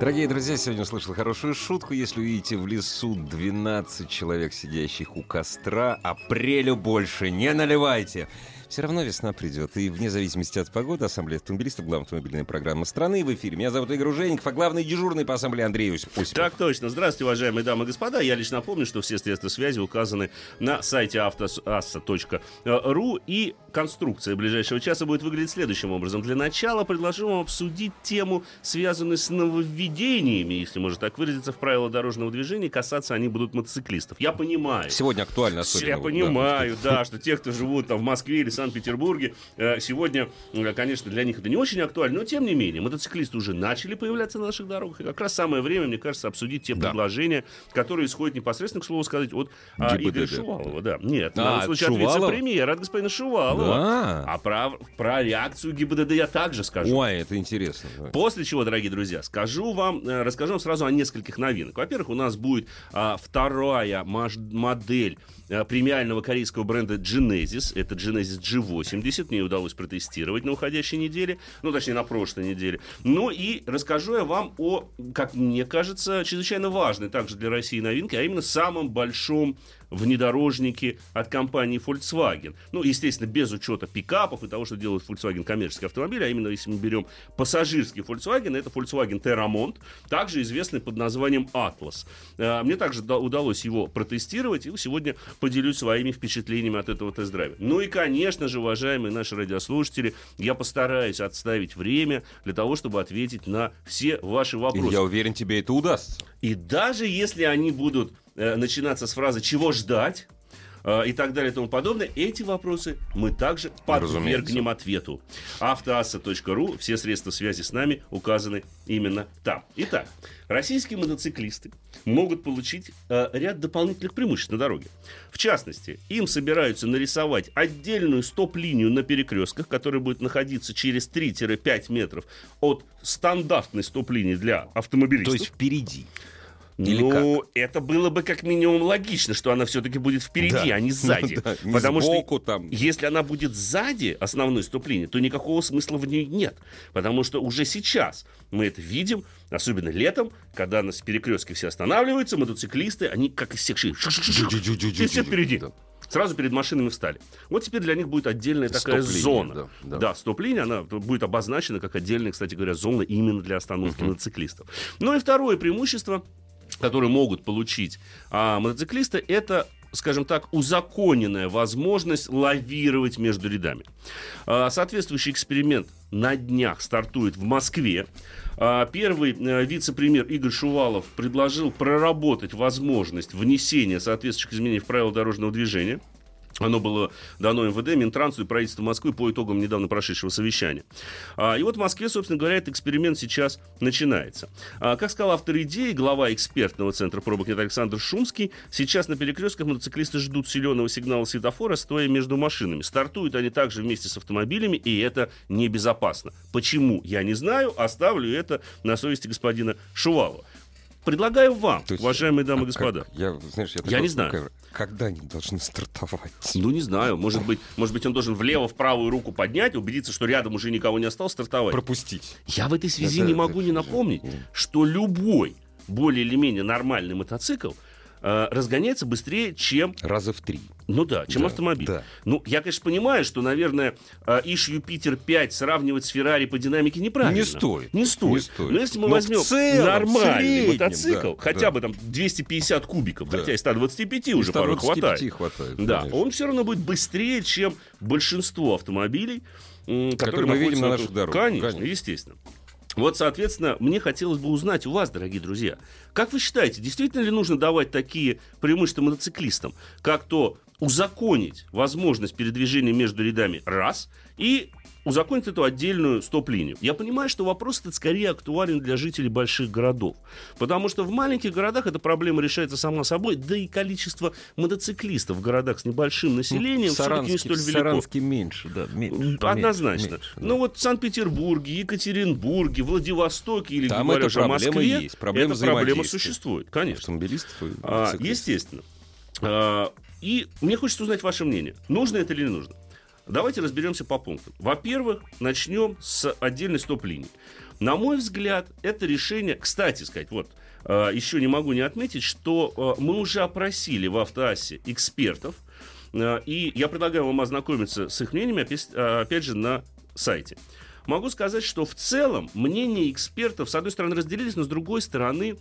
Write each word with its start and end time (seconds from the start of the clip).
Дорогие 0.00 0.26
друзья, 0.26 0.56
сегодня 0.56 0.84
услышал 0.84 1.12
хорошую 1.12 1.52
шутку. 1.52 1.92
Если 1.92 2.20
увидите 2.20 2.56
в 2.56 2.66
лесу 2.66 3.14
12 3.14 4.08
человек, 4.08 4.54
сидящих 4.54 5.14
у 5.14 5.22
костра, 5.22 6.00
апрелю 6.02 6.74
больше 6.74 7.30
не 7.30 7.52
наливайте. 7.52 8.26
Все 8.70 8.80
равно 8.82 9.02
весна 9.02 9.32
придет. 9.34 9.76
И 9.76 9.90
вне 9.90 10.10
зависимости 10.10 10.58
от 10.58 10.70
погоды, 10.70 11.04
Ассамблея 11.04 11.38
автомобилистов, 11.38 11.84
главная 11.84 12.04
автомобильная 12.04 12.44
программа 12.44 12.86
страны 12.86 13.22
в 13.24 13.34
эфире. 13.34 13.56
Меня 13.56 13.72
зовут 13.72 13.90
Игорь 13.90 14.06
Ужеников, 14.06 14.46
а 14.46 14.52
главный 14.52 14.84
дежурный 14.84 15.26
по 15.26 15.34
Ассамблее 15.34 15.66
Андрей 15.66 15.92
Осипов. 15.92 16.30
Так 16.30 16.54
точно. 16.54 16.88
Здравствуйте, 16.88 17.24
уважаемые 17.24 17.64
дамы 17.64 17.82
и 17.82 17.88
господа. 17.88 18.20
Я 18.20 18.36
лишь 18.36 18.52
напомню, 18.52 18.86
что 18.86 19.02
все 19.02 19.18
средства 19.18 19.48
связи 19.48 19.80
указаны 19.80 20.30
на 20.60 20.82
сайте 20.82 21.18
автоасса.ру 21.18 23.18
и 23.26 23.56
конструкция 23.72 24.36
ближайшего 24.36 24.80
часа 24.80 25.06
будет 25.06 25.22
выглядеть 25.22 25.50
следующим 25.50 25.92
образом. 25.92 26.22
Для 26.22 26.34
начала 26.34 26.84
предложу 26.84 27.28
вам 27.28 27.40
обсудить 27.40 27.92
тему, 28.02 28.44
связанную 28.62 29.16
с 29.18 29.30
нововведениями, 29.30 30.54
если 30.54 30.78
можно 30.78 30.98
так 30.98 31.18
выразиться, 31.18 31.52
в 31.52 31.56
правила 31.56 31.90
дорожного 31.90 32.30
движения. 32.30 32.68
Касаться 32.68 33.14
они 33.14 33.28
будут 33.28 33.54
мотоциклистов. 33.54 34.20
Я 34.20 34.32
понимаю. 34.32 34.90
Сегодня 34.90 35.22
актуально 35.22 35.60
особенно. 35.60 35.88
Я 35.88 35.98
понимаю, 35.98 36.76
да. 36.82 36.98
да, 36.98 37.04
что 37.04 37.18
те, 37.18 37.36
кто 37.36 37.52
живут 37.52 37.88
там 37.88 37.98
в 37.98 38.02
Москве 38.02 38.40
или 38.40 38.50
Санкт-Петербурге, 38.50 39.34
э, 39.56 39.80
сегодня, 39.80 40.28
э, 40.52 40.72
конечно, 40.72 41.10
для 41.10 41.24
них 41.24 41.38
это 41.38 41.48
не 41.48 41.56
очень 41.56 41.80
актуально, 41.80 42.20
но 42.20 42.24
тем 42.24 42.44
не 42.44 42.54
менее, 42.54 42.82
мотоциклисты 42.82 43.36
уже 43.36 43.54
начали 43.54 43.94
появляться 43.94 44.38
на 44.38 44.46
наших 44.46 44.66
дорогах, 44.68 45.00
и 45.00 45.04
как 45.04 45.20
раз 45.20 45.34
самое 45.34 45.62
время, 45.62 45.86
мне 45.86 45.98
кажется, 45.98 46.28
обсудить 46.28 46.62
те 46.64 46.74
Да. 46.74 46.88
предложения, 46.88 47.44
которые 47.72 48.06
исходят 48.06 48.34
непосредственно, 48.34 48.82
к 48.82 48.84
слову 48.84 49.04
сказать, 49.04 49.32
от 49.32 49.50
а. 49.78 49.96
Игоря 49.96 50.26
Шувалова. 50.26 50.82
Да. 50.82 50.98
Нет, 51.00 51.36
в 51.36 51.40
А, 51.40 51.58
от 51.58 51.64
случае 51.66 51.90
от 51.90 51.96
вице-премьера, 51.96 52.72
от 52.72 52.78
господина 52.80 53.08
Шувалова. 53.08 53.59
Да. 53.66 54.24
А 54.26 54.38
про, 54.38 54.70
про 54.96 55.22
реакцию 55.22 55.74
ГИБДД 55.74 56.12
я 56.12 56.26
также 56.26 56.64
скажу. 56.64 56.96
Ой, 56.96 57.18
это 57.18 57.36
интересно. 57.36 57.88
После 58.12 58.44
чего, 58.44 58.64
дорогие 58.64 58.90
друзья, 58.90 59.22
скажу 59.22 59.72
вам, 59.72 60.06
э, 60.06 60.22
расскажу 60.22 60.52
вам 60.52 60.60
сразу 60.60 60.86
о 60.86 60.90
нескольких 60.90 61.38
новинок. 61.38 61.78
Во-первых, 61.78 62.08
у 62.08 62.14
нас 62.14 62.36
будет 62.36 62.68
а, 62.92 63.16
вторая 63.16 64.04
модель 64.04 65.18
премиального 65.68 66.20
корейского 66.20 66.62
бренда 66.62 66.94
Genesis. 66.94 67.72
Это 67.78 67.94
Genesis 67.94 68.40
G80. 68.40 69.26
Мне 69.30 69.40
удалось 69.42 69.74
протестировать 69.74 70.44
на 70.44 70.52
уходящей 70.52 70.98
неделе. 70.98 71.38
Ну, 71.62 71.72
точнее, 71.72 71.94
на 71.94 72.04
прошлой 72.04 72.44
неделе. 72.44 72.80
Ну 73.04 73.30
и 73.30 73.62
расскажу 73.66 74.14
я 74.16 74.24
вам 74.24 74.54
о, 74.58 74.88
как 75.14 75.34
мне 75.34 75.64
кажется, 75.64 76.22
чрезвычайно 76.24 76.70
важной 76.70 77.08
также 77.08 77.36
для 77.36 77.50
России 77.50 77.80
новинке, 77.80 78.18
а 78.18 78.22
именно 78.22 78.42
самом 78.42 78.90
большом 78.90 79.56
внедорожнике 79.90 80.98
от 81.12 81.28
компании 81.28 81.80
Volkswagen. 81.84 82.54
Ну, 82.72 82.82
естественно, 82.82 83.26
без 83.26 83.50
учета 83.52 83.86
пикапов 83.86 84.42
и 84.44 84.48
того, 84.48 84.64
что 84.64 84.76
делает 84.76 85.02
Volkswagen 85.08 85.44
коммерческий 85.44 85.86
автомобиль, 85.86 86.22
а 86.24 86.28
именно, 86.28 86.48
если 86.48 86.70
мы 86.70 86.78
берем 86.78 87.06
пассажирский 87.36 88.02
Volkswagen, 88.02 88.56
это 88.56 88.70
Volkswagen 88.70 89.20
Terramont, 89.20 89.76
также 90.08 90.42
известный 90.42 90.80
под 90.80 90.96
названием 90.96 91.48
Atlas. 91.52 92.06
Э, 92.38 92.62
Мне 92.62 92.76
также 92.76 93.02
да- 93.02 93.18
удалось 93.18 93.64
его 93.64 93.88
протестировать, 93.88 94.66
и 94.66 94.76
сегодня 94.76 95.16
поделюсь 95.40 95.78
своими 95.78 96.12
впечатлениями 96.12 96.78
от 96.78 96.88
этого 96.88 97.12
тест-драйва. 97.12 97.56
Ну 97.58 97.80
и, 97.80 97.86
конечно 97.88 98.46
же, 98.46 98.60
уважаемые 98.60 99.12
наши 99.12 99.34
радиослушатели, 99.34 100.14
я 100.38 100.54
постараюсь 100.54 101.20
отставить 101.20 101.74
время 101.74 102.22
для 102.44 102.52
того, 102.52 102.76
чтобы 102.76 103.00
ответить 103.00 103.46
на 103.46 103.72
все 103.86 104.18
ваши 104.22 104.56
И 104.56 104.60
вопросы. 104.60 104.92
я 104.92 105.02
уверен, 105.02 105.34
тебе 105.34 105.60
это 105.60 105.72
удастся. 105.72 106.22
И 106.42 106.54
даже 106.54 107.06
если 107.06 107.44
они 107.44 107.70
будут 107.70 108.12
э, 108.36 108.56
начинаться 108.56 109.06
с 109.06 109.14
фразы 109.14 109.40
«чего 109.40 109.72
ждать?», 109.72 110.28
э, 110.84 111.08
и 111.08 111.12
так 111.12 111.32
далее 111.32 111.52
и 111.52 111.54
тому 111.54 111.68
подобное, 111.68 112.10
эти 112.14 112.42
вопросы 112.42 112.96
мы 113.14 113.32
также 113.32 113.70
подвергнем 113.86 114.68
ответу. 114.68 115.20
Автоасса.ру, 115.58 116.76
все 116.78 116.96
средства 116.96 117.30
связи 117.30 117.62
с 117.62 117.72
нами 117.72 118.02
указаны 118.10 118.62
именно 118.86 119.26
там. 119.44 119.64
Итак, 119.76 120.06
российские 120.48 120.98
мотоциклисты 120.98 121.70
могут 122.04 122.42
получить 122.42 122.90
э, 123.08 123.28
ряд 123.32 123.60
дополнительных 123.60 124.14
преимуществ 124.14 124.52
на 124.52 124.58
дороге. 124.58 124.86
В 125.30 125.38
частности, 125.38 125.98
им 126.08 126.26
собираются 126.26 126.86
нарисовать 126.86 127.50
отдельную 127.54 128.22
стоп-линию 128.22 128.90
на 128.90 129.02
перекрестках, 129.02 129.68
которая 129.68 130.00
будет 130.00 130.20
находиться 130.20 130.74
через 130.74 131.08
3-5 131.08 131.92
метров 131.92 132.24
от 132.60 132.84
стандартной 133.02 133.82
стоп-линии 133.82 134.34
для 134.34 134.68
автомобилистов. 134.74 135.34
То 135.34 135.38
есть 135.40 135.52
впереди. 135.52 136.06
Или 136.86 137.02
ну, 137.02 137.44
это 137.54 137.80
было 137.80 138.10
бы 138.10 138.22
как 138.22 138.42
минимум 138.42 138.82
логично, 138.82 139.34
что 139.34 139.52
она 139.52 139.64
все-таки 139.66 139.98
будет 139.98 140.22
впереди, 140.22 140.68
Да. 140.68 140.74
а 140.76 140.80
не 140.80 140.90
сзади. 140.92 141.34
Ну 141.36 141.42
да, 141.42 141.56
не 141.62 141.72
Потому 141.72 142.00
сбоку 142.00 142.36
что 142.36 142.44
там. 142.46 142.68
если 142.70 143.06
она 143.06 143.22
будет 143.22 143.54
сзади 143.54 144.16
основной 144.18 144.62
стоп-линии, 144.62 145.06
то 145.06 145.18
никакого 145.18 145.60
смысла 145.60 145.96
в 145.98 146.06
ней 146.06 146.26
нет. 146.26 146.56
Потому 146.92 147.22
что 147.24 147.42
уже 147.42 147.64
сейчас 147.64 148.24
мы 148.50 148.66
это 148.66 148.80
видим, 148.80 149.24
особенно 149.50 149.88
летом, 149.90 150.30
когда 150.54 150.82
на 150.82 150.92
перекрестке 150.92 151.54
все 151.54 151.68
останавливаются, 151.68 152.36
мотоциклисты, 152.36 153.06
они 153.08 153.28
как 153.30 153.54
иссекшие. 153.54 153.92
И 153.92 155.06
все 155.06 155.22
впереди. 155.22 155.60
Сразу 156.08 156.34
перед 156.34 156.50
машинами 156.50 156.88
встали. 156.88 157.20
Вот 157.50 157.62
теперь 157.62 157.82
для 157.82 157.94
них 157.94 158.08
будет 158.08 158.26
отдельная 158.26 158.68
такая 158.68 159.00
зона. 159.02 159.54
да, 159.54 159.68
да. 159.82 159.96
Да, 159.98 160.14
стоп-линия, 160.14 160.62
она 160.62 160.82
будет 160.82 161.22
обозначена 161.22 161.78
как 161.78 161.94
отдельная, 161.94 162.32
кстати 162.32 162.54
говоря, 162.54 162.74
зона 162.74 163.02
именно 163.02 163.42
для 163.42 163.56
остановки 163.58 164.02
мотоциклистов. 164.02 164.66
Ну 164.98 165.14
и 165.14 165.20
второе 165.20 165.56
преимущество, 165.56 166.24
которое 166.80 167.08
могут 167.08 167.44
получить 167.44 167.98
а, 168.30 168.60
мотоциклисты, 168.60 169.22
это 169.28 169.66
скажем 169.92 170.24
так, 170.24 170.52
узаконенная 170.52 171.48
возможность 171.48 172.28
лавировать 172.28 173.18
между 173.18 173.48
рядами. 173.48 173.84
А, 174.46 174.70
Соответствующий 174.70 175.32
эксперимент 175.32 175.88
на 176.10 176.36
днях 176.36 176.80
стартует 176.80 177.36
в 177.36 177.42
Москве. 177.42 178.06
А, 178.56 178.86
Первый 178.86 179.32
э, 179.32 179.64
вице-премьер 179.64 180.24
Игорь 180.26 180.50
Шувалов 180.50 181.06
предложил 181.16 181.70
проработать 181.70 182.54
возможность 182.54 183.34
внесения 183.34 184.00
соответствующих 184.00 184.54
изменений 184.54 184.80
в 184.80 184.86
правила 184.86 185.12
дорожного 185.12 185.52
движения. 185.52 186.00
Оно 186.58 186.80
было 186.80 187.10
дано 187.38 187.66
МВД, 187.66 187.96
Минтрансу 187.96 188.42
и 188.42 188.46
правительству 188.46 188.82
Москвы 188.82 189.12
по 189.12 189.30
итогам 189.30 189.60
недавно 189.60 189.88
прошедшего 189.88 190.30
совещания. 190.30 190.84
А, 191.36 191.56
И 191.56 191.62
вот 191.62 191.76
в 191.76 191.78
Москве, 191.78 192.08
собственно 192.08 192.38
говоря, 192.38 192.56
этот 192.56 192.70
эксперимент 192.70 193.18
сейчас 193.18 193.60
начинается. 193.80 194.50
А, 194.80 194.96
Как 194.96 195.10
сказал 195.10 195.32
автор 195.32 195.56
идеи, 195.58 195.92
глава 195.92 196.32
экспертного 196.32 196.92
центра 196.92 197.20
пробок 197.20 197.48
Александр 197.48 197.98
Шумский, 197.98 198.50
сейчас 198.70 199.08
на 199.08 199.16
перекрестках 199.16 199.66
мотоциклисты 199.66 200.18
ждут 200.18 200.48
зеленого 200.48 200.88
сигнала 200.88 201.24
светофора, 201.24 201.76
стоя 201.76 202.08
между 202.08 202.36
машинами. 202.36 202.82
Стартуют 202.82 203.34
они 203.34 203.50
также 203.50 203.82
вместе 203.82 204.08
с 204.08 204.16
автомобилями, 204.16 204.76
и 204.76 204.98
это 205.00 205.30
небезопасно. 205.48 206.32
Почему? 206.52 207.00
Я 207.04 207.22
не 207.22 207.34
знаю, 207.34 207.72
оставлю 207.80 208.32
это 208.32 208.60
на 208.82 208.96
совести 208.96 209.28
господина 209.28 209.76
Шувалова. 209.94 210.44
Предлагаю 211.04 211.54
вам, 211.54 211.82
То 211.84 211.94
есть, 211.94 212.02
уважаемые 212.04 212.44
дамы 212.44 212.60
а 212.60 212.64
и 212.64 212.66
господа. 212.66 213.04
как? 213.04 213.14
Я, 213.14 213.32
знаешь, 213.54 213.72
я, 213.74 213.82
Я 213.86 214.00
не 214.00 214.08
знаю. 214.08 214.50
Когда 214.72 215.06
они 215.06 215.20
должны 215.20 215.58
стартовать? 215.58 216.30
Ну, 216.54 216.70
не 216.70 216.80
знаю. 216.82 217.16
Может 217.16 217.44
быть, 217.44 217.58
может 217.76 217.94
быть, 217.94 218.04
он 218.06 218.12
должен 218.12 218.34
влево, 218.34 218.68
в 218.68 218.74
правую 218.74 219.10
руку 219.10 219.32
поднять, 219.32 219.74
убедиться, 219.74 220.12
что 220.12 220.26
рядом 220.26 220.54
уже 220.54 220.70
никого 220.70 220.98
не 220.98 221.06
осталось, 221.06 221.32
стартовать. 221.32 221.72
Пропустить. 221.72 222.36
Я 222.46 222.68
в 222.68 222.74
этой 222.74 222.90
связи 222.90 223.20
Это- 223.20 223.28
не 223.28 223.34
могу 223.34 223.60
не 223.60 223.68
же- 223.68 223.72
напомнить, 223.72 224.22
Мгм. 224.22 224.32
что 224.52 224.84
любой 224.84 225.56
более 225.88 226.24
или 226.24 226.36
менее 226.36 226.62
нормальный 226.62 227.14
мотоцикл 227.14 227.72
э, 228.22 228.48
разгоняется 228.50 229.06
быстрее, 229.06 229.54
чем, 229.54 229.96
Раза 230.02 230.34
в 230.34 230.42
три. 230.42 230.60
Ну 230.94 231.04
да, 231.04 231.26
чем 231.26 231.42
Да, 231.42 231.48
автомобиль. 231.48 231.86
да. 231.86 232.04
Ну, 232.24 232.42
я, 232.46 232.60
конечно, 232.60 232.82
понимаю, 232.84 233.24
что, 233.24 233.42
наверное, 233.42 233.96
Иш 234.44 234.68
Юпитер 234.68 235.16
5 235.16 235.52
сравнивать 235.52 236.04
с 236.04 236.08
Феррари 236.08 236.44
по 236.46 236.58
динамике 236.58 237.00
неправильно. 237.00 237.36
Не 237.38 237.44
стоит. 237.44 237.92
Не 237.94 238.04
стоит. 238.04 238.32
Не 238.34 238.40
стоит. 238.40 238.70
Но 238.70 238.80
если 238.80 238.98
мы 238.98 239.08
Но 239.08 239.14
возьмем 239.14 239.40
целом, 239.42 239.84
нормальный 239.86 240.34
среднем, 240.66 240.72
мотоцикл, 240.72 241.34
да, 241.34 241.42
хотя 241.42 241.60
да. 241.60 241.70
бы 241.70 241.80
там 241.80 241.94
250 242.02 242.86
кубиков, 242.86 243.28
Да. 243.30 243.38
хотя 243.38 243.54
и 243.54 243.56
125 243.56 244.34
уже 244.34 244.50
И 244.50 244.54
порой 244.54 244.76
125 244.78 245.30
хватает. 245.30 245.32
хватает. 245.34 245.86
Да, 245.86 245.98
конечно. 246.00 246.18
он 246.20 246.30
все 246.30 246.46
равно 246.46 246.64
будет 246.64 246.78
быстрее, 246.80 247.42
чем 247.42 247.74
большинство 248.00 248.74
автомобилей, 248.74 249.42
м, 249.86 250.16
Которые 250.16 250.46
мы 250.46 250.58
видим 250.58 250.80
на 250.80 250.88
наших 250.90 251.12
дорогах. 251.12 251.42
Конечно, 251.44 251.68
Конечно. 251.70 251.84
естественно. 251.90 252.36
Вот, 252.96 253.16
соответственно, 253.16 253.76
мне 253.78 254.00
хотелось 254.00 254.38
бы 254.40 254.48
узнать 254.48 254.84
у 254.84 254.90
вас, 254.90 255.10
дорогие 255.10 255.40
друзья, 255.40 255.78
как 256.12 256.32
вы 256.32 256.40
считаете, 256.40 256.80
действительно 256.82 257.20
ли 257.22 257.30
нужно 257.30 257.56
давать 257.56 257.92
такие 257.92 258.40
преимущества 258.60 259.02
мотоциклистам, 259.02 259.74
как 260.02 260.24
то 260.24 260.58
узаконить 260.80 261.66
возможность 261.72 262.34
передвижения 262.34 262.92
между 262.92 263.22
рядами 263.22 263.62
раз 263.64 264.08
и 264.36 264.70
узаконить 265.04 265.46
эту 265.46 265.64
отдельную 265.64 266.22
стоп-линию. 266.22 266.76
Я 266.80 266.94
понимаю, 266.94 267.28
что 267.28 267.44
вопрос 267.44 267.80
этот 267.80 267.94
скорее 267.94 268.30
актуален 268.30 268.80
для 268.80 268.96
жителей 268.96 269.28
больших 269.28 269.70
городов. 269.70 270.16
Потому 270.58 270.88
что 270.88 271.04
в 271.04 271.10
маленьких 271.10 271.52
городах 271.52 271.86
эта 271.86 271.98
проблема 271.98 272.42
решается 272.42 272.76
сама 272.76 273.04
собой, 273.04 273.36
да 273.36 273.56
и 273.56 273.66
количество 273.66 274.34
мотоциклистов 274.56 275.38
в 275.38 275.40
городах 275.40 275.80
с 275.80 275.84
небольшим 275.84 276.36
населением 276.36 276.92
все-таки 276.92 277.32
не 277.32 277.38
столь 277.38 277.56
велико. 277.56 277.78
Саранске 277.78 278.20
меньше, 278.20 278.68
да. 278.68 278.86
Меньше, 278.92 279.38
Однозначно. 279.40 280.08
меньше, 280.10 280.32
да. 280.36 280.46
Ну 280.46 280.58
вот 280.58 280.76
в 280.76 280.80
Санкт-Петербурге, 280.80 281.74
Екатеринбурге, 281.80 282.82
Владивостоке 282.82 283.76
или, 283.76 283.88
Там 283.88 284.06
говоря 284.06 284.26
уже 284.26 284.46
Москве, 284.46 285.02
есть, 285.02 285.18
проблема 285.18 285.54
эта 285.54 285.64
проблема 285.64 286.04
существует, 286.04 286.68
конечно. 286.70 287.00
Автомобилистов 287.00 287.62
и 287.62 287.70
А, 287.82 288.14
естественно. 288.18 288.82
А, 289.40 289.92
и 290.20 290.46
мне 290.60 290.76
хочется 290.76 291.04
узнать 291.04 291.22
ваше 291.22 291.44
мнение. 291.44 291.74
Нужно 291.88 292.18
это 292.18 292.32
или 292.32 292.44
не 292.44 292.50
нужно? 292.50 292.74
Давайте 293.26 293.60
разберемся 293.60 294.04
по 294.04 294.18
пунктам. 294.18 294.52
Во-первых, 294.58 295.22
начнем 295.38 295.96
с 296.00 296.32
отдельной 296.40 296.80
стоп-линии. 296.80 297.28
На 297.78 297.96
мой 297.96 298.16
взгляд, 298.16 298.68
это 298.82 299.06
решение... 299.06 299.54
Кстати 299.54 300.02
сказать, 300.02 300.30
вот, 300.30 300.48
а, 300.84 301.10
еще 301.10 301.40
не 301.40 301.46
могу 301.46 301.72
не 301.72 301.80
отметить, 301.80 302.22
что 302.22 302.72
а, 302.76 303.00
мы 303.00 303.18
уже 303.18 303.40
опросили 303.40 304.06
в 304.06 304.18
Автоассе 304.18 304.80
экспертов, 304.84 305.54
а, 306.12 306.38
и 306.38 306.72
я 306.74 306.88
предлагаю 306.88 307.26
вам 307.26 307.40
ознакомиться 307.40 308.08
с 308.08 308.20
их 308.20 308.32
мнениями, 308.32 308.62
опять 309.22 309.44
же, 309.44 309.56
на 309.56 309.84
сайте. 310.14 310.56
Могу 311.06 311.30
сказать, 311.30 311.64
что 311.64 311.84
в 311.84 311.94
целом 311.94 312.50
мнения 312.54 313.10
экспертов, 313.10 313.70
с 313.70 313.74
одной 313.74 313.90
стороны, 313.90 314.14
разделились, 314.14 314.56
но 314.56 314.64
с 314.64 314.68
другой 314.68 315.02
стороны, 315.02 315.56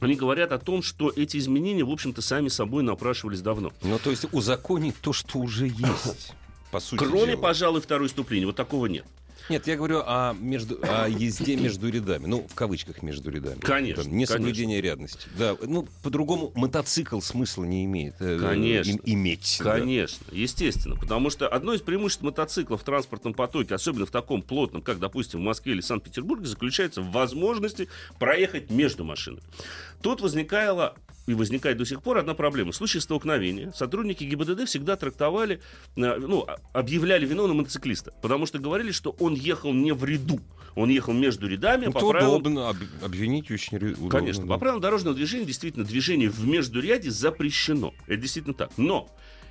они 0.00 0.16
говорят 0.16 0.52
о 0.52 0.58
том, 0.58 0.82
что 0.82 1.12
эти 1.14 1.36
изменения, 1.36 1.84
в 1.84 1.90
общем-то, 1.90 2.20
сами 2.22 2.48
собой 2.48 2.82
напрашивались 2.82 3.40
давно. 3.40 3.72
Ну, 3.82 3.98
то 3.98 4.10
есть 4.10 4.26
узаконить 4.32 4.96
то, 5.00 5.12
что 5.12 5.38
уже 5.38 5.66
есть. 5.66 6.32
По 6.70 6.80
сути 6.80 7.04
Кроме, 7.04 7.32
дела. 7.32 7.40
пожалуй, 7.40 7.80
второй 7.80 8.08
ступени. 8.08 8.44
Вот 8.44 8.56
такого 8.56 8.86
нет. 8.86 9.06
Нет, 9.48 9.66
я 9.66 9.76
говорю 9.76 10.00
о, 10.04 10.34
между, 10.40 10.78
о 10.82 11.06
езде 11.08 11.56
между 11.56 11.90
рядами. 11.90 12.26
Ну, 12.26 12.46
в 12.48 12.54
кавычках 12.54 13.02
между 13.02 13.30
рядами. 13.30 13.58
Конечно, 13.60 14.04
Да, 14.04 14.10
Несоблюдение 14.10 14.80
рядности. 14.80 15.28
Да, 15.38 15.56
ну, 15.62 15.86
по-другому 16.02 16.50
мотоцикл 16.54 17.20
смысла 17.20 17.64
не 17.64 17.84
имеет. 17.84 18.14
э, 18.20 18.38
Конечно. 18.40 18.90
им- 18.90 19.00
иметь. 19.04 19.60
да. 19.62 19.78
Конечно, 19.78 20.26
естественно. 20.32 20.96
Потому 20.96 21.28
что 21.30 21.46
одно 21.48 21.74
из 21.74 21.82
преимуществ 21.82 22.22
мотоцикла 22.22 22.78
в 22.78 22.84
транспортном 22.84 23.34
потоке, 23.34 23.74
особенно 23.74 24.06
в 24.06 24.10
таком 24.10 24.42
плотном, 24.42 24.80
как, 24.82 24.98
допустим, 24.98 25.40
в 25.40 25.42
Москве 25.42 25.72
или 25.72 25.80
Санкт-Петербурге, 25.80 26.46
заключается 26.46 27.02
в 27.02 27.10
возможности 27.12 27.88
проехать 28.18 28.70
между 28.70 29.04
машинами. 29.04 29.42
Тут 30.02 30.20
возникала 30.20 30.94
и 31.26 31.34
возникает 31.34 31.78
до 31.78 31.84
сих 31.86 32.02
пор 32.02 32.18
одна 32.18 32.34
проблема. 32.34 32.72
В 32.72 32.76
случае 32.76 33.00
столкновения 33.00 33.72
сотрудники 33.72 34.24
ГИБДД 34.24 34.66
всегда 34.66 34.96
трактовали, 34.96 35.60
э, 35.96 36.16
ну, 36.18 36.42
а- 36.46 36.56
объявляли 36.72 37.26
виновным 37.26 37.58
мотоциклиста, 37.58 38.12
потому 38.22 38.46
что 38.46 38.58
говорили, 38.58 38.90
что 38.92 39.16
он 39.18 39.34
ехал 39.34 39.72
не 39.72 39.92
в 39.92 40.04
ряду, 40.04 40.40
он 40.74 40.90
ехал 40.90 41.12
между 41.12 41.48
рядами, 41.48 41.86
Ну, 41.86 41.92
по 41.92 42.08
правилам 42.10 42.40
удобно. 42.40 42.68
об- 42.68 42.76
обвинить 43.02 43.50
очень 43.50 43.76
удобно. 43.78 44.08
Конечно. 44.10 44.42
да. 44.42 44.48
По 44.54 44.58
правилам 44.58 44.82
дорожного 44.82 45.16
движения 45.16 45.44
действительно 45.46 45.84
движение 45.84 46.28
в 46.28 46.46
междуряде 46.46 47.10
запрещено. 47.10 47.94
Это 48.06 48.16
действительно 48.22 48.54
так. 48.54 48.70
Но 48.76 49.08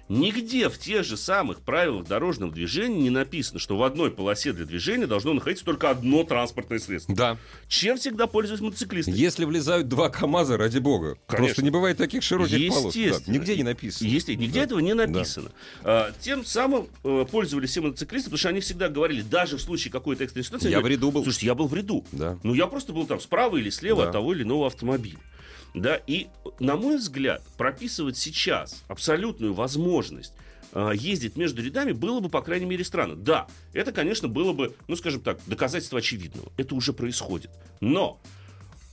нигде 0.09 0.69
в 0.69 0.77
тех 0.77 1.03
же 1.03 1.17
самых 1.17 1.61
правилах 1.61 2.05
дорожного 2.07 2.51
движения 2.51 3.01
не 3.01 3.09
написано, 3.09 3.59
что 3.59 3.77
в 3.77 3.83
одной 3.83 4.11
полосе 4.11 4.53
для 4.53 4.65
движения 4.65 5.07
должно 5.07 5.33
находиться 5.33 5.65
только 5.65 5.89
одно 5.89 6.23
транспортное 6.23 6.79
средство. 6.79 7.15
Да. 7.15 7.37
Чем 7.67 7.97
всегда 7.97 8.27
пользуются 8.27 8.63
мотоциклисты? 8.63 9.11
Если 9.11 9.45
влезают 9.45 9.87
два 9.87 10.09
КАМАЗа, 10.09 10.57
ради 10.57 10.79
бога. 10.79 11.17
Конечно. 11.27 11.45
Просто 11.47 11.63
не 11.63 11.69
бывает 11.69 11.97
таких 11.97 12.23
широких 12.23 12.69
полос. 12.69 12.93
Да, 12.93 12.99
Естественно. 12.99 13.33
Нигде 13.33 13.55
не 13.57 13.63
написано. 13.63 14.07
Есть, 14.07 14.27
нигде 14.27 14.59
Да. 14.59 14.65
этого 14.65 14.79
не 14.79 14.93
написано. 14.93 15.51
А, 15.83 16.11
тем 16.19 16.45
самым 16.45 16.87
э, 17.03 17.25
пользовались 17.31 17.69
все 17.71 17.81
мотоциклисты, 17.81 18.25
потому 18.29 18.39
что 18.39 18.49
они 18.49 18.59
всегда 18.59 18.89
говорили, 18.89 19.21
даже 19.21 19.57
в 19.57 19.61
случае 19.61 19.91
какой-то 19.91 20.23
экстренной 20.23 20.45
ситуации, 20.45 20.69
Я 20.69 20.77
они 20.77 20.83
в 20.85 20.87
ряду 20.87 21.11
был. 21.11 21.23
Слушайте, 21.23 21.47
я 21.47 21.55
был 21.55 21.67
в 21.67 21.73
ряду. 21.73 22.05
Да. 22.11 22.37
Ну, 22.43 22.53
я 22.53 22.67
просто 22.67 22.93
был 22.93 23.05
там 23.07 23.19
справа 23.19 23.57
или 23.57 23.69
слева 23.69 24.03
Да. 24.03 24.07
от 24.09 24.11
того 24.13 24.33
или 24.33 24.43
иного 24.43 24.67
автомобиля. 24.67 25.17
Да, 25.73 25.95
и, 26.05 26.27
на 26.59 26.75
мой 26.75 26.97
взгляд, 26.97 27.41
прописывать 27.57 28.17
сейчас 28.17 28.83
абсолютную 28.87 29.53
возможность 29.53 30.33
а, 30.71 30.91
ездить 30.91 31.35
между 31.35 31.63
рядами 31.63 31.91
было 31.91 32.19
бы, 32.19 32.29
по 32.29 32.41
крайней 32.41 32.65
мере, 32.65 32.83
странно. 32.83 33.15
Да, 33.15 33.47
это, 33.73 33.91
конечно, 33.91 34.27
было 34.27 34.53
бы, 34.53 34.75
ну, 34.87 34.95
скажем 34.95 35.21
так, 35.21 35.39
доказательство 35.45 35.99
очевидного. 35.99 36.51
Это 36.57 36.75
уже 36.75 36.93
происходит. 36.93 37.51
Но 37.79 38.19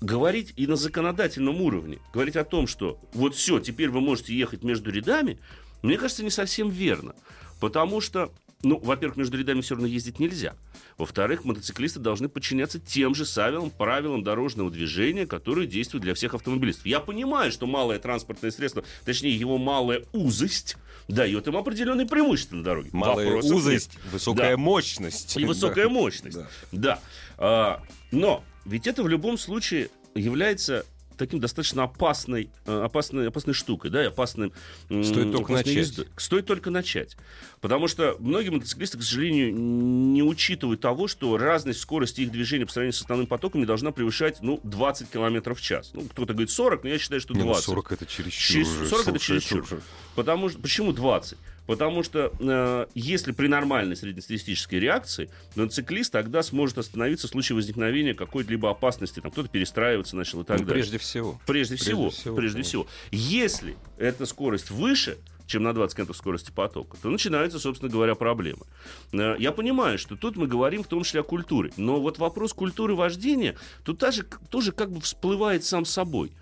говорить 0.01 0.53
и 0.57 0.67
на 0.67 0.77
законодательном 0.77 1.61
уровне, 1.61 1.99
говорить 2.13 2.37
о 2.37 2.45
том, 2.45 2.67
что 2.67 2.99
вот 3.13 3.35
все, 3.35 3.61
теперь 3.61 3.91
вы 3.91 4.01
можете 4.01 4.35
ехать 4.35 4.63
между 4.63 4.91
рядами, 4.91 5.39
мне 5.83 5.97
кажется, 5.97 6.23
не 6.23 6.31
совсем 6.31 6.69
верно. 6.69 7.15
Потому 7.61 8.01
что, 8.01 8.31
ну, 8.63 8.79
во-первых, 8.79 9.17
между 9.17 9.39
рядами 9.39 9.61
все 9.61 9.75
равно 9.75 9.87
ездить 9.87 10.19
нельзя. 10.19 10.55
Во-вторых, 10.99 11.45
мотоциклисты 11.45 11.99
должны 11.99 12.29
подчиняться 12.29 12.79
тем 12.79 13.15
же 13.15 13.25
правилам, 13.25 13.71
правилам 13.71 14.23
дорожного 14.23 14.71
движения, 14.71 15.27
которые 15.27 15.67
действуют 15.67 16.03
для 16.05 16.15
всех 16.15 16.35
автомобилистов. 16.35 16.87
Я 16.87 17.01
понимаю, 17.01 17.53
что 17.53 17.67
малое 17.67 17.99
транспортное 17.99 18.51
средство, 18.51 18.85
точнее, 19.05 19.35
его 19.35 19.59
малая 19.59 20.05
узость, 20.13 20.77
дает 21.09 21.49
им 21.49 21.57
определенные 21.57 22.07
преимущества 22.07 22.57
на 22.57 22.63
дороге. 22.63 22.91
Малая 22.93 23.27
Вопросов 23.27 23.57
узость, 23.57 23.95
нет. 23.95 24.13
высокая 24.13 24.51
Да. 24.53 24.57
мощность. 24.57 25.37
И 25.37 25.45
высокая 25.45 25.85
Да. 25.87 25.91
мощность. 25.91 26.37
Да. 26.37 26.49
Да. 26.73 27.01
А, 27.39 27.83
но 28.13 28.45
ведь 28.65 28.87
это 28.87 29.03
в 29.03 29.09
любом 29.09 29.39
случае 29.39 29.89
является 30.15 30.85
таким 31.21 31.39
достаточно 31.39 31.85
опасной, 31.85 32.51
э, 32.65 32.83
опасной, 32.83 33.29
опасной 33.29 33.53
штукой, 33.55 33.91
да, 33.91 34.03
и 34.03 34.07
опасным... 34.07 34.53
Стоит 34.89 35.33
только 35.33 35.53
начать. 35.53 35.75
ездой. 35.75 36.09
Стоит 36.17 36.47
только 36.47 36.71
начать. 36.71 37.17
Потому 37.61 37.89
что 37.89 38.17
многие 38.19 38.49
мотоциклисты, 38.49 38.99
к 38.99 39.03
сожалению, 39.03 39.55
не 39.55 40.23
учитывают 40.23 40.81
того, 40.81 41.09
что 41.09 41.37
разность 41.37 41.81
скорости 41.81 42.23
их 42.23 42.33
движения 42.33 42.65
по 42.65 42.73
сравнению 42.73 42.95
с 42.95 43.03
основным 43.03 43.27
потоком 43.27 43.61
не 43.61 43.67
должна 43.67 43.93
превышать, 43.93 44.39
ну, 44.41 44.61
20 44.65 45.11
км 45.11 45.55
в 45.55 45.61
час. 45.61 45.91
Ну, 45.93 46.03
кто-то 46.03 46.33
говорит 46.33 46.51
40, 46.51 46.85
но 46.85 46.89
я 46.89 46.99
считаю, 46.99 47.21
что 47.21 47.35
Не, 47.35 47.41
ну, 47.41 47.47
20. 47.47 47.65
40 47.65 47.93
это 47.93 48.07
чересчур. 48.07 48.55
Через- 48.55 48.69
уже. 48.69 48.87
40 48.87 49.09
это 49.09 49.19
Слушай, 49.19 49.41
чересчур. 49.41 49.83
Потому 50.15 50.49
что, 50.49 50.59
почему 50.59 50.93
20? 50.93 51.39
Потому 51.67 52.03
что 52.03 52.33
э, 52.41 52.87
если 52.95 53.33
при 53.33 53.47
нормальной 53.47 53.95
среднестатистической 53.97 54.81
реакции, 54.81 55.31
мотоциклист 55.55 56.13
тогда 56.13 56.43
сможет 56.43 56.79
остановиться 56.79 57.29
в 57.29 57.31
случае 57.31 57.57
возникновения 57.57 58.15
какой-либо 58.15 58.71
опасности. 58.71 59.21
Там 59.21 59.31
кто-то 59.31 59.49
перестраиваться 59.49 60.17
начал 60.17 60.41
и 60.41 60.45
так 60.45 60.59
Ну, 60.59 60.65
далее. 60.67 60.83
прежде 60.83 60.99
всего. 60.99 61.41
Прежде 61.47 61.75
Прежде 61.77 61.77
всего, 61.93 62.11
всего, 62.11 62.37
прежде 62.37 62.55
конечно. 62.57 62.69
всего. 62.69 62.87
Если 63.13 63.77
эта 63.99 64.27
скорость 64.27 64.71
выше, 64.71 65.19
чем 65.47 65.63
на 65.65 65.73
20 65.73 65.97
км 65.97 66.15
скорости 66.15 66.51
потока, 66.51 66.97
то 67.03 67.09
начинаются, 67.11 67.59
собственно 67.59 67.91
говоря, 67.91 68.15
проблемы. 68.15 68.67
Э, 69.13 69.37
Я 69.39 69.53
понимаю, 69.53 69.99
что 69.99 70.17
тут 70.17 70.37
мы 70.37 70.47
говорим 70.47 70.83
в 70.83 70.87
том 70.89 71.03
числе 71.05 71.21
о 71.21 71.25
культуре, 71.25 71.73
но 71.77 72.01
вот 72.01 72.19
вопрос 72.19 72.53
культуры 72.53 72.95
вождения 72.95 73.57
тут 73.85 73.99
тоже, 73.99 74.25
тоже 74.51 74.73
как 74.73 74.91
бы 74.91 75.01
всплывает 75.01 75.65
сам 75.65 75.85
собой. 75.85 76.33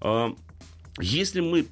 А, 0.00 0.34
Если 1.00 1.40
мы 1.40 1.66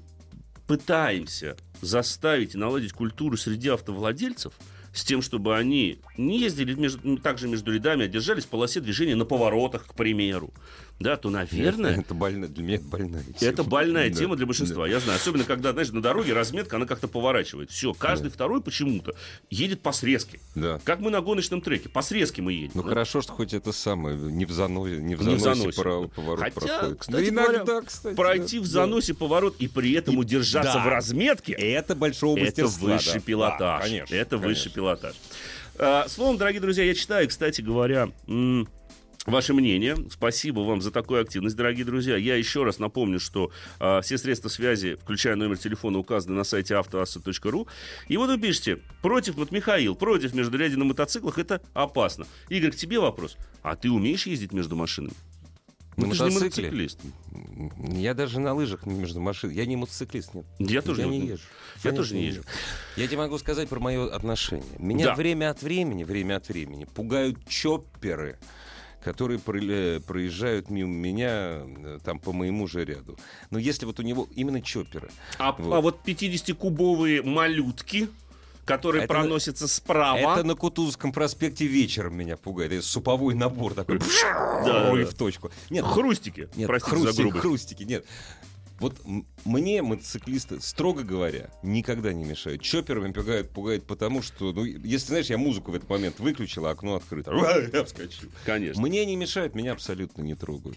пытаемся 0.67 1.57
заставить 1.81 2.55
и 2.55 2.59
наладить 2.59 2.93
культуру 2.93 3.37
среди 3.37 3.69
автовладельцев, 3.69 4.53
с 4.93 5.05
тем, 5.05 5.21
чтобы 5.21 5.57
они 5.57 5.99
не 6.17 6.41
ездили 6.41 6.75
между, 6.75 7.19
также 7.19 7.49
между 7.49 7.73
рядами, 7.73 8.07
а 8.07 8.09
держались 8.09 8.45
в 8.45 8.49
полосе 8.49 8.81
движения 8.81 9.15
на 9.15 9.27
поворотах, 9.27 9.87
к 9.87 9.95
примеру, 9.95 10.53
да, 10.99 11.17
то, 11.19 11.29
наверное, 11.29 11.93
Это, 11.93 12.01
это 12.01 12.15
больно, 12.15 12.49
для 12.49 12.65
меня 12.65 12.77
это 12.77 12.85
больная 12.87 13.23
тема. 13.23 13.53
это 13.53 13.63
больная 13.65 14.09
Да. 14.11 14.17
тема 14.17 14.37
для 14.37 14.47
большинства. 14.47 14.89
Я 14.89 14.99
знаю. 15.01 15.19
Особенно, 15.19 15.45
когда, 15.45 15.73
знаешь, 15.73 15.91
на 15.91 16.01
дороге 16.01 16.33
разметка, 16.33 16.77
она 16.77 16.87
как-то 16.87 17.07
поворачивает. 17.07 17.71
Все, 17.71 17.93
каждый 17.93 18.31
второй 18.31 18.63
почему-то 18.63 19.15
едет 19.51 19.83
по 19.83 19.93
срезке. 19.93 20.41
Да. 20.55 20.81
Как 20.85 21.01
мы 21.01 21.11
на 21.11 21.21
гоночном 21.21 21.61
треке. 21.61 21.91
По 21.91 22.01
срезке 22.01 22.41
мы 22.41 22.53
едем. 22.55 22.71
Ну 22.75 22.83
да? 22.83 22.89
хорошо, 22.89 23.21
что 23.21 23.33
хоть 23.33 23.53
это 23.53 23.73
самое, 23.73 24.17
не 24.17 24.47
в 24.47 24.53
заносе, 24.53 24.97
не 24.97 25.15
в 25.17 25.23
Не 25.23 25.35
в 25.35 25.41
заносе, 25.41 25.73
поворот 25.83 26.13
Хотя, 26.41 26.51
проходит. 26.61 26.99
кстати 26.99 27.17
Да 27.17 27.29
иногда, 27.29 27.65
говоря, 27.65 27.87
кстати, 27.87 28.15
Пройти 28.17 28.59
да. 28.59 28.63
в 28.65 28.67
заносе 28.67 29.13
поворот 29.15 29.57
и 29.59 29.69
при 29.69 29.93
этом 29.93 30.15
И- 30.15 30.19
удержаться 30.19 30.75
да. 30.75 30.85
в 30.85 30.89
разметке. 30.89 31.53
Это 31.53 31.95
большого 31.95 32.37
Это 32.39 32.63
мастерства. 32.63 32.95
высший 32.95 33.15
да. 33.15 33.21
пилотаж. 33.21 33.59
Да, 33.59 33.81
конечно. 33.81 34.15
это 34.15 34.31
конечно. 34.31 34.49
высший 34.49 34.73
пилотаж. 34.73 35.15
А, 35.79 36.09
словом, 36.09 36.39
дорогие 36.39 36.63
друзья, 36.63 36.85
я 36.85 36.95
читаю, 36.95 37.29
кстати 37.29 37.61
говоря, 37.61 38.09
м, 38.27 38.67
Ваше 39.27 39.55
мнение. 39.55 39.97
Спасибо 40.11 40.61
вам 40.61 40.81
за 40.81 40.93
такую 40.93 41.21
активность, 41.21 41.57
дорогие 41.57 41.85
друзья. 41.85 42.17
Я 42.17 42.37
еще 42.37 42.63
раз 42.63 42.79
напомню, 42.79 43.19
что 43.19 43.51
а, 43.81 44.01
все 44.01 44.19
средства 44.19 44.49
связи, 44.49 44.95
включая 44.95 45.35
номер 45.35 45.59
телефона, 45.59 45.99
указаны 45.99 46.37
на 46.37 46.45
сайте 46.45 46.77
автоасса.ру. 46.77 47.67
И 48.07 48.17
вот 48.17 48.29
вы 48.31 48.39
пишете, 48.39 48.77
против, 49.03 49.35
вот 49.35 49.51
Михаил, 49.51 49.97
против 49.97 50.33
междурядия 50.33 50.77
на 50.77 50.85
мотоциклах, 50.85 51.39
это 51.39 51.61
опасно. 51.75 52.27
Игорь, 52.49 52.71
к 52.71 52.77
тебе 52.77 53.01
вопрос. 53.01 53.37
А 53.63 53.75
ты 53.75 53.91
умеешь 53.91 54.27
ездить 54.27 54.53
между 54.53 54.77
машинами? 54.77 55.15
На 55.97 56.05
Ну, 56.07 56.11
ты 56.11 56.17
же 56.19 56.25
не 56.29 56.35
мотоциклист. 56.35 57.01
Я 57.79 58.15
даже 58.15 58.39
на 58.39 58.53
лыжах 58.55 58.87
между 58.87 59.19
машин. 59.21 59.51
Я 59.51 59.65
не 59.67 59.77
мотоциклист, 59.77 60.35
нет. 60.35 60.45
Я 60.59 60.83
тоже 60.83 61.01
я 61.01 61.07
не- 61.09 61.19
не 61.19 61.27
езжу. 61.29 61.43
Я 61.77 61.83
Конечно, 61.83 61.97
тоже 61.97 62.15
не 62.15 62.27
езжу. 62.27 62.43
Я 62.97 63.07
тебе 63.09 63.17
могу 63.17 63.39
сказать 63.39 63.69
про 63.69 63.81
мое 63.81 64.07
отношение. 64.15 64.77
Меня 64.79 65.07
Да. 65.07 65.15
время 65.15 65.51
от 65.51 65.63
времени, 65.63 66.05
время 66.05 66.37
от 66.37 66.49
времени 66.49 66.85
пугают 66.85 67.39
чопперы, 67.49 68.39
которые 69.07 69.39
проезжают 69.39 70.69
мимо 70.69 70.91
меня 70.93 71.63
э, 71.65 71.99
там 72.05 72.19
по 72.19 72.33
моему 72.33 72.67
же 72.67 72.85
ряду. 72.85 73.17
Но 73.51 73.59
если 73.61 73.87
вот 73.87 74.01
у 74.01 74.03
него 74.03 74.27
именно 74.35 74.61
чопперы. 74.61 75.11
А 75.39 75.53
Вот. 75.53 75.73
а 75.77 75.81
вот 75.81 76.01
50-кубовые 76.05 77.23
малютки, 77.23 78.09
который 78.65 79.03
Это 79.05 79.15
на- 79.15 79.21
проносится 79.21 79.69
справа. 79.69 80.19
Это 80.35 80.43
на 80.43 80.57
Кутузовском 80.57 81.13
проспекте 81.13 81.67
вечером 81.67 82.17
меня 82.17 82.37
пугает. 82.37 82.73
Это 82.73 82.83
суповой 82.83 83.35
набор 83.37 83.75
такой. 83.75 84.01
Да, 84.65 84.91
и 85.01 85.05
в 85.05 85.15
точку. 85.15 85.53
Нет, 85.71 85.85
Хрустики. 85.85 86.49
Нет, 86.57 86.67
Простите 86.67 86.97
хрустики, 86.97 87.15
за 87.17 87.23
грубость. 87.23 87.43
хрустики, 87.43 87.83
нет. 87.85 88.05
Вот 88.79 89.01
мне 89.45 89.83
мотоциклисты, 89.83 90.61
строго 90.61 91.03
говоря, 91.03 91.51
никогда 91.63 92.13
не 92.13 92.25
мешают. 92.25 92.63
Чоперами 92.63 93.13
пугают, 93.13 93.51
пугают 93.51 93.87
потому, 93.87 94.23
что, 94.23 94.53
ну, 94.53 94.65
если, 94.65 95.09
знаешь, 95.09 95.27
я 95.27 95.39
музыку 95.39 95.71
в 95.73 95.75
этот 95.75 95.89
момент 95.89 96.21
выключил, 96.21 96.67
а 96.67 96.71
окно 96.71 96.97
открыто. 96.97 97.33
Я 97.73 97.85
вскочил. 97.85 98.29
Конечно. 98.45 98.83
Мне 98.83 99.05
не 99.07 99.17
мешают, 99.17 99.55
меня 99.55 99.73
абсолютно 99.73 100.23
не 100.23 100.35
трогают. 100.35 100.77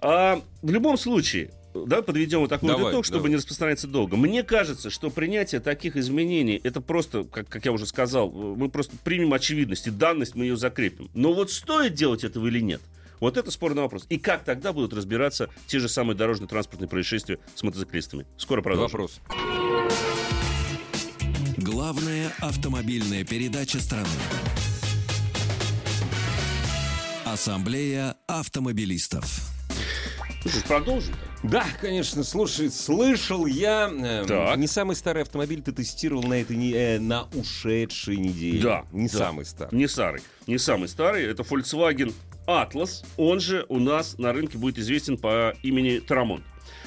А, 0.00 0.42
в 0.60 0.70
любом 0.70 0.98
случае, 0.98 1.50
да, 1.74 2.02
подведем 2.02 2.40
вот 2.40 2.50
такой 2.50 2.68
Давай, 2.68 2.92
итог, 2.92 3.04
чтобы 3.04 3.20
давай. 3.20 3.30
не 3.30 3.36
распространяться 3.36 3.86
долго. 3.86 4.16
Мне 4.16 4.42
кажется, 4.42 4.90
что 4.90 5.10
принятие 5.10 5.60
таких 5.60 5.96
изменений, 5.96 6.60
это 6.62 6.80
просто, 6.80 7.24
как, 7.24 7.48
как 7.48 7.64
я 7.64 7.72
уже 7.72 7.86
сказал, 7.86 8.30
мы 8.30 8.68
просто 8.68 8.96
примем 9.02 9.32
очевидность, 9.32 9.86
и 9.86 9.90
данность 9.90 10.34
мы 10.34 10.44
ее 10.44 10.56
закрепим. 10.56 11.10
Но 11.14 11.32
вот 11.32 11.50
стоит 11.50 11.94
делать 11.94 12.24
этого 12.24 12.46
или 12.46 12.60
нет? 12.60 12.82
Вот 13.22 13.36
это 13.36 13.52
спорный 13.52 13.82
вопрос. 13.82 14.04
И 14.08 14.18
как 14.18 14.42
тогда 14.42 14.72
будут 14.72 14.92
разбираться 14.92 15.48
те 15.68 15.78
же 15.78 15.88
самые 15.88 16.16
дорожно-транспортные 16.16 16.88
происшествия 16.88 17.38
с 17.54 17.62
мотоциклистами? 17.62 18.26
Скоро 18.36 18.62
продолжим. 18.62 18.98
Вопрос. 18.98 19.20
Главная 21.56 22.32
автомобильная 22.40 23.22
передача 23.24 23.78
страны. 23.78 24.08
Ассамблея 27.24 28.16
автомобилистов. 28.26 29.24
Ну 30.44 30.50
что 30.50 30.58
ж, 30.58 30.64
продолжим. 30.64 31.14
Да, 31.44 31.64
конечно, 31.80 32.24
слушай, 32.24 32.72
слышал 32.72 33.46
я. 33.46 33.88
э, 33.88 34.24
Так. 34.26 34.58
Не 34.58 34.66
самый 34.66 34.96
старый 34.96 35.22
автомобиль 35.22 35.62
ты 35.62 35.70
тестировал 35.70 36.24
на 36.24 36.40
этой 36.40 36.56
э, 36.72 36.98
на 36.98 37.28
ушедшей 37.34 38.16
неделе. 38.16 38.62
Да, 38.62 38.84
Не 38.90 39.06
да. 39.06 39.16
самый 39.18 39.44
старый. 39.44 39.78
Не 39.78 39.86
старый. 39.86 40.22
Не 40.48 40.58
самый 40.58 40.88
старый. 40.88 41.24
Это 41.24 41.44
Volkswagen 41.44 42.12
Atlas. 42.46 43.04
Он 43.16 43.40
же 43.40 43.66
у 43.68 43.78
нас 43.78 44.18
на 44.18 44.32
рынке 44.32 44.58
будет 44.58 44.78
известен 44.78 45.16
по 45.16 45.54
имени 45.62 45.98
Тарамон. 45.98 46.42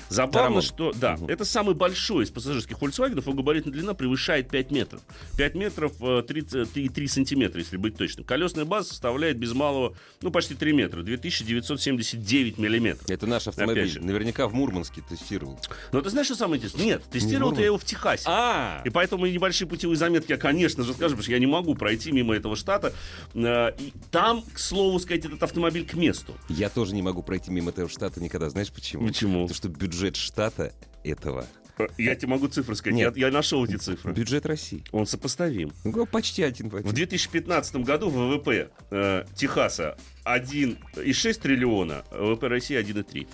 Забавно, 0.10 0.32
Тарамон. 0.40 0.62
что, 0.62 0.92
да, 0.94 1.16
Мгм. 1.18 1.28
это 1.28 1.46
самый 1.46 1.76
большой 1.76 2.24
из 2.26 2.30
пассажирских 2.32 2.78
Volkswagen, 2.78 3.20
его 3.22 3.34
габаритная 3.34 3.74
длина 3.74 3.94
превышает 3.94 4.50
5 4.50 4.72
метров. 4.72 5.02
5 5.38 5.56
метров 5.56 5.94
э, 6.02 6.24
33 6.28 7.08
сантиметра, 7.08 7.60
если 7.60 7.78
быть 7.78 7.98
точным. 7.98 8.26
Колесная 8.26 8.66
база 8.66 8.90
составляет 8.90 9.38
без 9.38 9.54
малого, 9.54 9.96
ну, 10.22 10.32
почти 10.32 10.54
3 10.56 10.74
метра, 10.74 11.02
2979 11.02 12.58
миллиметров. 12.58 13.10
Это 13.10 13.26
наш 13.28 13.48
автомобиль. 13.48 14.00
Наверняка 14.02 14.48
в 14.48 14.54
Мурманске 14.54 15.02
тестировал. 15.08 15.60
Но 15.92 16.02
ты 16.02 16.10
знаешь, 16.10 16.28
что 16.28 16.36
самое 16.36 16.58
интересное? 16.60 16.86
Нет, 16.86 17.04
тестировал 17.12 17.52
Не 17.54 17.60
я 17.60 17.66
его 17.66 17.78
в 17.78 17.86
Техасе. 17.86 18.24
А, 18.28 18.82
И 18.86 18.90
поэтому 18.90 19.26
небольшие 19.26 19.68
путевые 19.68 19.98
заметки 19.98 20.32
я, 20.32 20.38
конечно 20.38 20.84
же, 20.84 20.94
скажу, 20.94 21.12
потому 21.16 21.24
что 21.24 21.32
я 21.32 21.40
не 21.40 21.48
могу 21.48 21.76
пройти 21.76 22.12
мимо 22.12 22.36
этого 22.36 22.56
штата. 22.56 22.94
Э, 23.34 23.72
и 23.80 23.92
там, 24.12 24.44
к 24.54 24.60
слову 24.60 25.00
сказать, 25.00 25.26
этот 25.26 25.42
автомобиль 25.44 25.86
к 25.86 25.94
месту. 25.96 26.36
я 26.50 26.70
тоже 26.70 26.94
не 26.94 27.02
могу 27.02 27.24
пройти 27.24 27.52
мимо 27.52 27.72
этого 27.72 27.90
штата 27.90 28.22
никогда. 28.22 28.50
Знаешь 28.50 28.72
почему? 28.72 29.08
Почему? 29.08 29.48
Потому 29.48 29.56
что 29.56 29.70
бюджет 29.70 29.95
штата 30.16 30.74
этого. 31.04 31.46
Я 31.98 32.16
тебе 32.16 32.30
могу 32.30 32.48
цифры 32.48 32.76
сказать. 32.76 32.96
Нет. 32.96 33.18
Я, 33.18 33.28
я 33.28 33.34
нашел 33.34 33.66
эти 33.66 33.76
цифры. 33.76 34.14
Бюджет 34.14 34.46
России. 34.46 34.84
Он 34.92 35.06
сопоставим. 35.06 35.74
Ну, 35.84 36.06
почти 36.06 36.44
один 36.44 36.70
в 36.70 36.74
В 36.74 36.78
один. 36.78 36.94
2015 36.94 37.76
году 37.78 38.10
ВВП 38.10 38.70
э, 38.92 39.26
Техаса 39.36 39.98
1,6 40.24 41.42
триллиона, 41.42 42.06
а 42.12 42.24
ВВП 42.24 42.48
России 42.48 42.80
1,3. 42.80 43.28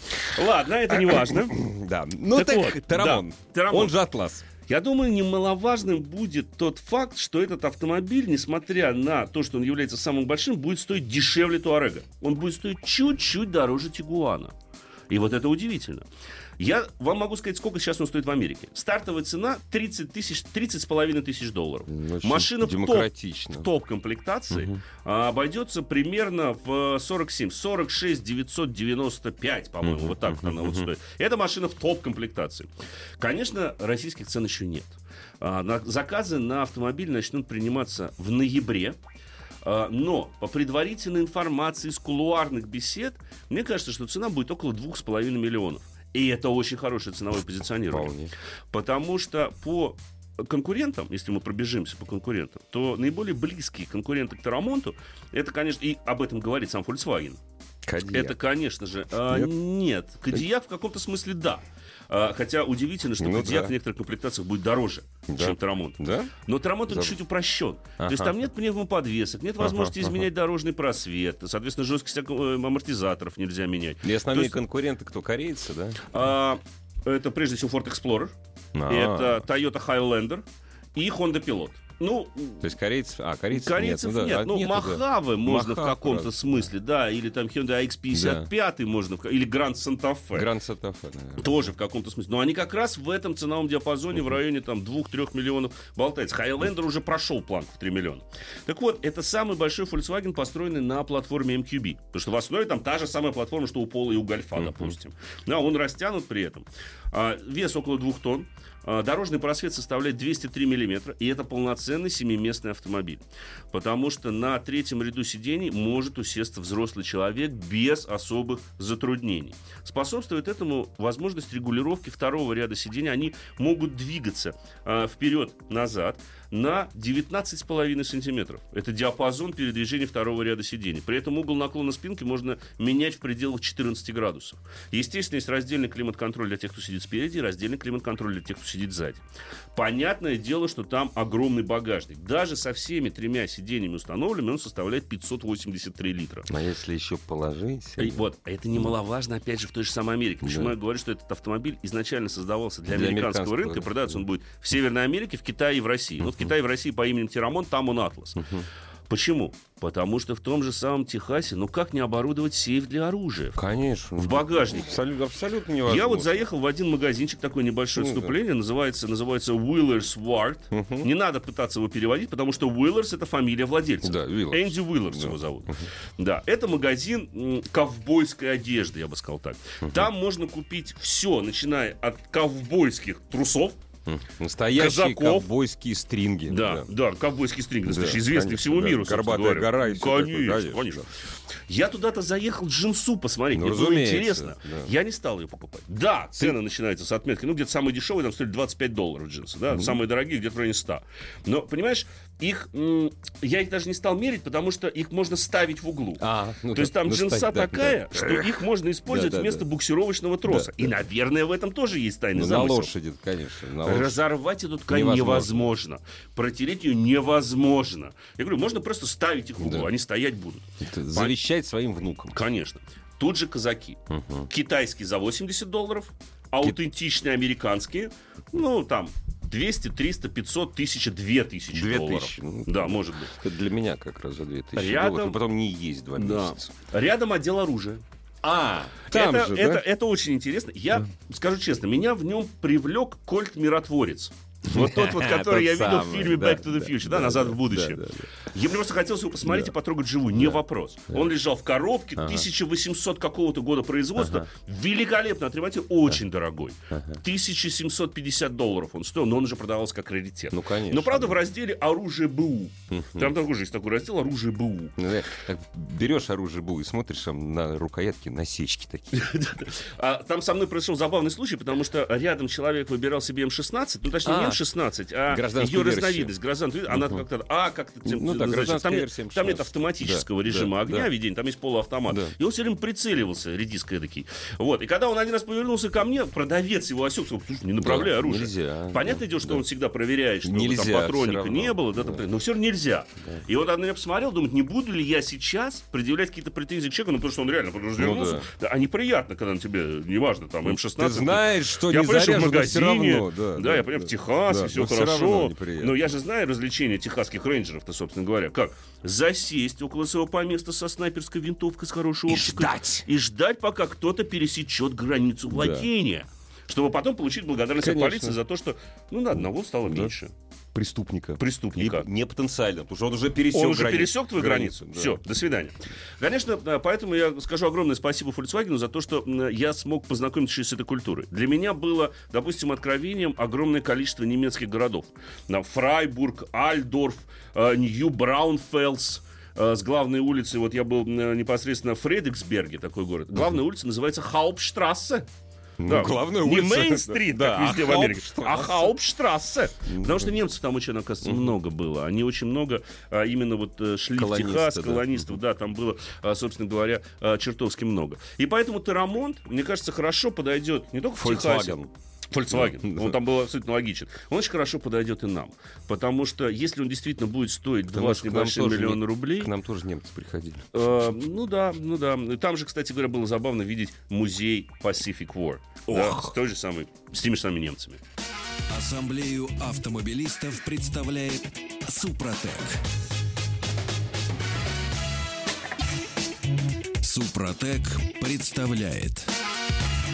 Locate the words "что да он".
289.40-289.64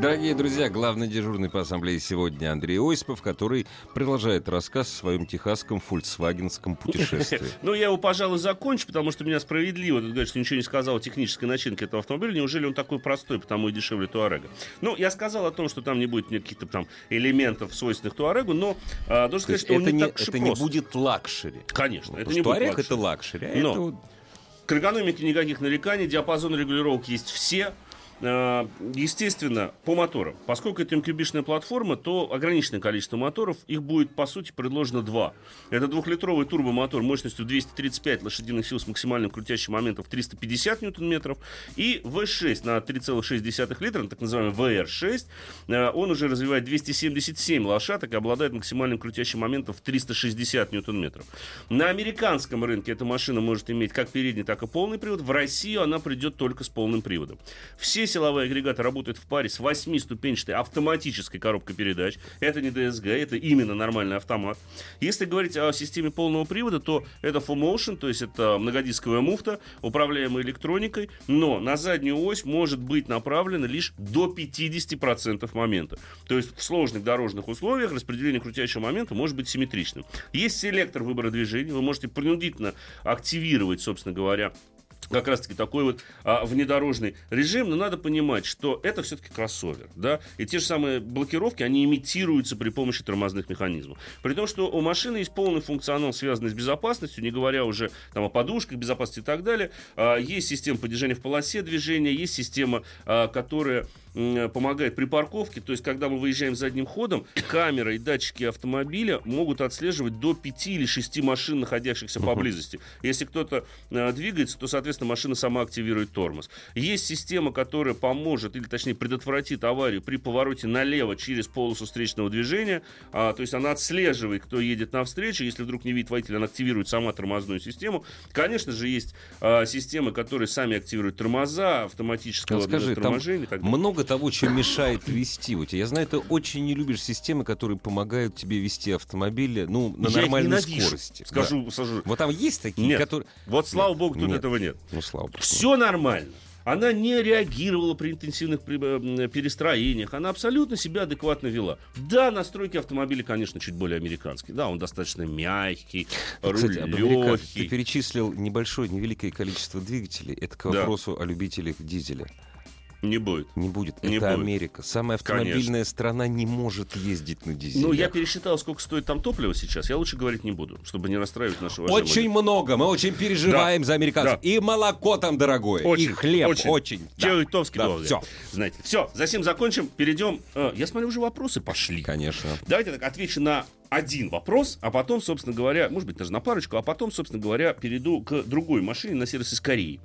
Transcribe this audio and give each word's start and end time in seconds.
Дорогие 0.00 0.34
друзья, 0.34 0.68
главный 0.68 1.06
дежурный 1.06 1.48
по 1.48 1.60
ассамблее 1.60 2.00
сегодня 2.00 2.50
Андрей 2.50 2.78
Осипов, 2.80 3.22
который 3.22 3.66
продолжает 3.94 4.48
рассказ 4.48 4.88
о 4.88 4.96
своем 4.96 5.26
техасском 5.26 5.80
фольксвагенском 5.80 6.76
путешествии. 6.76 7.40
Ну, 7.62 7.74
я 7.74 7.84
его, 7.84 7.96
пожалуй, 7.98 8.38
закончу, 8.38 8.86
потому 8.86 9.12
что 9.12 9.24
меня 9.24 9.38
справедливо 9.38 10.00
тут 10.00 10.10
говорят, 10.10 10.28
что 10.28 10.38
ничего 10.40 10.56
не 10.56 10.62
сказал 10.62 10.96
о 10.96 11.00
технической 11.00 11.46
начинке 11.46 11.84
этого 11.84 12.00
автомобиля. 12.00 12.32
Неужели 12.32 12.64
он 12.66 12.74
такой 12.74 12.98
простой, 12.98 13.38
потому 13.38 13.68
и 13.68 13.72
дешевле 13.72 14.08
Туарега? 14.08 14.48
Ну, 14.80 14.96
я 14.96 15.10
сказал 15.10 15.46
о 15.46 15.50
том, 15.52 15.68
что 15.68 15.82
там 15.82 15.98
не 16.00 16.06
будет 16.06 16.30
никаких 16.30 16.58
там 16.70 16.88
элементов, 17.10 17.74
свойственных 17.74 18.14
Туарегу, 18.14 18.54
но 18.54 18.76
а, 19.08 19.28
должен 19.28 19.40
сказать, 19.40 19.60
что 19.60 19.74
он 19.74 19.82
это 19.82 19.92
не 19.92 19.98
не, 19.98 20.08
так 20.08 20.20
это 20.20 20.38
не 20.38 20.50
будет 20.52 20.94
luxury. 20.94 21.60
Конечно, 21.68 22.16
это 22.16 22.24
Потому 22.24 22.34
не 22.36 22.40
будет 22.42 22.44
Туарег 22.44 22.68
luxury. 22.70 22.86
это 22.86 22.96
luxury, 22.96 23.46
а 23.46 23.50
это 23.50 23.96
К 24.66 24.72
эргономике 24.72 25.24
никаких 25.24 25.60
нареканий, 25.60 26.06
диапазон 26.06 26.56
регулировок 26.56 27.08
есть 27.08 27.28
все. 27.30 27.74
Э, 28.22 28.66
Естественно, 28.94 29.72
по 29.84 29.94
моторам. 29.94 30.36
Поскольку 30.46 30.82
это 30.82 31.00
кубичная 31.00 31.42
платформа, 31.42 31.96
то 31.96 32.32
ограниченное 32.32 32.80
количество 32.80 33.16
моторов, 33.16 33.56
их 33.66 33.82
будет, 33.82 34.14
по 34.14 34.26
сути, 34.26 34.52
предложено 34.54 35.02
два. 35.02 35.34
Это 35.70 35.88
двухлитровый 35.88 36.46
турбомотор 36.46 37.02
мощностью 37.02 37.44
235 37.44 38.22
лошадиных 38.22 38.66
сил 38.66 38.78
с 38.78 38.86
максимальным 38.86 39.30
крутящим 39.30 39.72
моментом 39.72 40.04
в 40.04 40.08
350 40.08 40.82
ньютон-метров 40.82 41.38
и 41.76 42.00
V6 42.04 42.64
на 42.64 42.78
3,6 42.78 43.76
литра, 43.80 44.06
так 44.06 44.20
называемый 44.20 44.54
VR6. 44.54 45.26
Э, 45.68 45.90
Он 45.90 46.10
уже 46.10 46.28
развивает 46.28 46.64
277 46.64 47.66
лошадок 47.66 48.12
и 48.12 48.16
обладает 48.16 48.52
максимальным 48.52 48.98
крутящим 48.98 49.40
моментом 49.40 49.74
в 49.74 49.80
360 49.80 50.72
ньютон-метров. 50.72 51.24
На 51.70 51.88
американском 51.88 52.64
рынке 52.64 52.92
эта 52.92 53.04
машина 53.04 53.40
может 53.40 53.70
иметь 53.70 53.92
как 53.92 54.10
передний, 54.10 54.44
так 54.44 54.62
и 54.62 54.66
полный 54.66 54.98
привод. 54.98 55.20
В 55.20 55.30
Россию 55.30 55.82
она 55.82 55.98
придет 55.98 56.36
только 56.36 56.62
с 56.62 56.68
полным 56.68 57.02
приводом. 57.02 57.38
Все 57.76 58.06
силовые 58.12 58.46
агрегаты 58.46 58.82
работают 58.82 59.16
в 59.16 59.26
паре 59.26 59.48
с 59.48 59.58
8-ступенчатой 59.58 60.52
автоматической 60.54 61.40
коробкой 61.40 61.74
передач. 61.74 62.18
Это 62.40 62.60
не 62.60 62.68
DSG, 62.68 63.08
это 63.08 63.36
именно 63.36 63.74
нормальный 63.74 64.16
автомат. 64.16 64.58
Если 65.00 65.24
говорить 65.24 65.56
о 65.56 65.72
системе 65.72 66.10
полного 66.10 66.44
привода, 66.44 66.78
то 66.78 67.04
это 67.22 67.38
full 67.38 67.56
motion, 67.56 67.96
то 67.96 68.08
есть 68.08 68.22
это 68.22 68.58
многодисковая 68.58 69.20
муфта, 69.20 69.60
управляемая 69.80 70.44
электроникой, 70.44 71.08
но 71.26 71.58
на 71.58 71.76
заднюю 71.76 72.22
ось 72.22 72.44
может 72.44 72.80
быть 72.80 73.08
направлена 73.08 73.66
лишь 73.66 73.94
до 73.96 74.26
50% 74.26 75.48
момента. 75.54 75.98
То 76.28 76.36
есть 76.36 76.54
в 76.54 76.62
сложных 76.62 77.04
дорожных 77.04 77.48
условиях 77.48 77.92
распределение 77.92 78.40
крутящего 78.40 78.82
момента 78.82 79.14
может 79.14 79.36
быть 79.36 79.48
симметричным. 79.48 80.04
Есть 80.32 80.58
селектор 80.58 81.02
выбора 81.02 81.30
движения, 81.30 81.72
вы 81.72 81.82
можете 81.82 82.08
принудительно 82.08 82.74
активировать, 83.04 83.80
собственно 83.80 84.14
говоря, 84.14 84.52
как 85.08 85.28
раз-таки 85.28 85.54
такой 85.54 85.84
вот 85.84 86.04
а, 86.24 86.44
внедорожный 86.44 87.16
режим, 87.30 87.70
но 87.70 87.76
надо 87.76 87.96
понимать, 87.96 88.44
что 88.44 88.80
это 88.82 89.02
все-таки 89.02 89.32
кроссовер, 89.32 89.88
да, 89.96 90.20
и 90.38 90.46
те 90.46 90.58
же 90.58 90.64
самые 90.64 91.00
блокировки, 91.00 91.62
они 91.62 91.84
имитируются 91.84 92.56
при 92.56 92.70
помощи 92.70 93.02
тормозных 93.02 93.48
механизмов. 93.48 93.98
При 94.22 94.34
том, 94.34 94.46
что 94.46 94.70
у 94.70 94.80
машины 94.80 95.18
есть 95.18 95.34
полный 95.34 95.60
функционал, 95.60 96.12
связанный 96.12 96.50
с 96.50 96.54
безопасностью, 96.54 97.22
не 97.22 97.30
говоря 97.30 97.64
уже 97.64 97.90
там 98.12 98.24
о 98.24 98.28
подушках 98.28 98.78
безопасности 98.78 99.20
и 99.20 99.22
так 99.22 99.42
далее. 99.42 99.70
А, 99.96 100.16
есть 100.16 100.48
система 100.48 100.78
поддержания 100.78 101.14
в 101.14 101.20
полосе 101.20 101.62
движения, 101.62 102.12
есть 102.12 102.34
система, 102.34 102.82
а, 103.04 103.28
которая 103.28 103.86
помогает 104.14 104.94
при 104.94 105.04
парковке. 105.04 105.60
То 105.60 105.72
есть, 105.72 105.82
когда 105.82 106.08
мы 106.08 106.18
выезжаем 106.18 106.54
задним 106.54 106.86
ходом, 106.86 107.26
камера 107.48 107.94
и 107.94 107.98
датчики 107.98 108.44
автомобиля 108.44 109.20
могут 109.24 109.60
отслеживать 109.60 110.20
до 110.20 110.34
5 110.34 110.66
или 110.68 110.86
6 110.86 111.22
машин, 111.22 111.60
находящихся 111.60 112.20
поблизости. 112.20 112.78
Если 113.02 113.24
кто-то 113.24 113.64
э, 113.90 114.12
двигается, 114.12 114.58
то, 114.58 114.66
соответственно, 114.66 115.08
машина 115.08 115.34
сама 115.34 115.62
активирует 115.62 116.12
тормоз. 116.12 116.50
Есть 116.74 117.06
система, 117.06 117.52
которая 117.52 117.94
поможет, 117.94 118.56
или 118.56 118.64
точнее 118.64 118.94
предотвратит 118.94 119.64
аварию 119.64 120.02
при 120.02 120.16
повороте 120.16 120.66
налево 120.66 121.16
через 121.16 121.46
полосу 121.46 121.86
встречного 121.86 122.30
движения. 122.30 122.82
А, 123.12 123.32
то 123.32 123.40
есть 123.40 123.54
она 123.54 123.72
отслеживает, 123.72 124.42
кто 124.42 124.60
едет 124.60 124.92
навстречу. 124.92 125.44
Если 125.44 125.62
вдруг 125.62 125.84
не 125.84 125.92
видит 125.92 126.10
водителя, 126.10 126.36
она 126.36 126.46
активирует 126.46 126.88
сама 126.88 127.12
тормозную 127.12 127.60
систему. 127.60 128.04
Конечно 128.32 128.72
же, 128.72 128.88
есть 128.88 129.14
а, 129.40 129.64
системы, 129.66 130.12
которые 130.12 130.48
сами 130.48 130.76
активируют 130.76 131.16
тормоза, 131.16 131.84
автоматического 131.84 132.60
скажи, 132.60 132.94
торможения. 132.94 133.46
Там 133.46 133.60
много 133.62 134.01
много 134.02 134.08
того, 134.08 134.30
что 134.30 134.48
мешает 134.48 135.08
вести. 135.08 135.54
Вот 135.54 135.72
я 135.72 135.86
знаю, 135.86 136.06
ты 136.06 136.18
очень 136.18 136.64
не 136.64 136.74
любишь 136.74 137.02
системы, 137.02 137.44
которые 137.44 137.78
помогают 137.78 138.34
тебе 138.34 138.58
вести 138.58 138.92
автомобиль, 138.92 139.66
ну, 139.68 139.94
на 139.96 140.08
я 140.08 140.22
нормальной 140.22 140.60
скорости. 140.60 141.24
Скажу, 141.26 141.64
да. 141.64 141.70
скажу. 141.70 142.02
Вот 142.04 142.18
там 142.18 142.30
есть 142.30 142.62
такие, 142.62 142.88
нет. 142.88 142.98
которые... 142.98 143.26
Вот 143.46 143.68
слава 143.68 143.94
богу, 143.94 144.18
тут 144.18 144.28
нет. 144.28 144.38
этого 144.38 144.56
нет. 144.56 144.76
Ну, 144.90 145.00
слава 145.00 145.26
богу. 145.26 145.38
Все 145.40 145.76
нормально. 145.76 146.32
Она 146.64 146.92
не 146.92 147.20
реагировала 147.20 147.94
при 147.94 148.12
интенсивных 148.12 148.60
э, 148.68 149.28
перестроениях. 149.32 150.14
Она 150.14 150.28
абсолютно 150.28 150.76
себя 150.76 151.02
адекватно 151.02 151.48
вела. 151.48 151.76
Да, 151.96 152.30
настройки 152.30 152.76
автомобиля, 152.76 153.24
конечно, 153.24 153.58
чуть 153.58 153.74
более 153.74 153.96
американские. 153.96 154.54
Да, 154.54 154.68
он 154.68 154.78
достаточно 154.78 155.22
мягкий, 155.22 156.06
Кстати, 156.40 156.78
легкий. 156.86 157.64
Ты 157.64 157.68
перечислил 157.68 158.32
небольшое, 158.32 158.88
невеликое 158.88 159.32
количество 159.32 159.80
двигателей. 159.80 160.34
Это 160.34 160.56
к 160.56 160.64
вопросу 160.66 161.16
да. 161.16 161.24
о 161.24 161.26
любителях 161.26 161.74
дизеля. 161.80 162.28
Не 163.02 163.18
будет. 163.18 163.48
Не 163.56 163.68
будет. 163.68 164.02
Не 164.04 164.16
Это 164.16 164.28
будет. 164.30 164.40
Америка. 164.40 164.82
Самая 164.82 165.16
автомобильная 165.16 165.60
Конечно. 165.64 165.84
страна 165.84 166.28
не 166.28 166.46
может 166.46 166.94
ездить 166.94 167.44
на 167.46 167.54
дизеле. 167.54 167.84
Ну, 167.86 167.92
я 167.92 168.08
пересчитал, 168.08 168.56
сколько 168.58 168.80
стоит 168.80 169.06
там 169.06 169.20
топливо 169.20 169.54
сейчас. 169.54 169.90
Я 169.90 169.96
лучше 169.96 170.16
говорить 170.16 170.44
не 170.44 170.52
буду, 170.52 170.78
чтобы 170.84 171.08
не 171.08 171.16
расстраивать 171.16 171.60
нашего 171.60 171.88
Очень 171.88 172.30
много. 172.30 172.76
Мы 172.76 172.86
очень 172.86 173.12
переживаем 173.12 173.82
Да. 173.82 173.86
за 173.86 173.94
американцев. 173.94 174.40
Да. 174.40 174.48
И 174.48 174.60
молоко 174.60 175.16
там 175.16 175.36
дорогое. 175.36 175.82
Очень, 175.82 176.04
и 176.04 176.08
хлеб 176.08 176.48
очень. 176.48 176.70
очень. 176.70 177.08
Да. 177.18 177.42
Да, 177.74 177.98
всё. 178.04 178.22
Знаете. 178.52 178.76
Все, 178.84 179.10
за 179.14 179.26
сим 179.26 179.42
закончим. 179.42 179.88
Перейдем. 179.88 180.40
э, 180.54 180.72
я 180.76 180.86
смотрю, 180.86 181.08
уже 181.08 181.18
вопросы 181.20 181.60
пошли. 181.60 182.02
Конечно. 182.02 182.50
Давайте 182.66 182.92
так 182.92 183.02
отвечу 183.02 183.40
на 183.40 183.66
один 183.90 184.30
вопрос, 184.30 184.78
а 184.80 184.90
потом, 184.90 185.20
собственно 185.20 185.54
говоря, 185.54 185.90
может 185.90 186.06
быть, 186.06 186.16
даже 186.16 186.32
на 186.32 186.40
парочку, 186.40 186.76
а 186.78 186.82
потом, 186.82 187.12
собственно 187.12 187.42
говоря, 187.42 187.74
перейду 187.74 188.22
к 188.22 188.42
другой 188.44 188.80
машине 188.80 189.16
на 189.16 189.26
сервис 189.26 189.52
из 189.52 189.60
Кореи. 189.60 190.00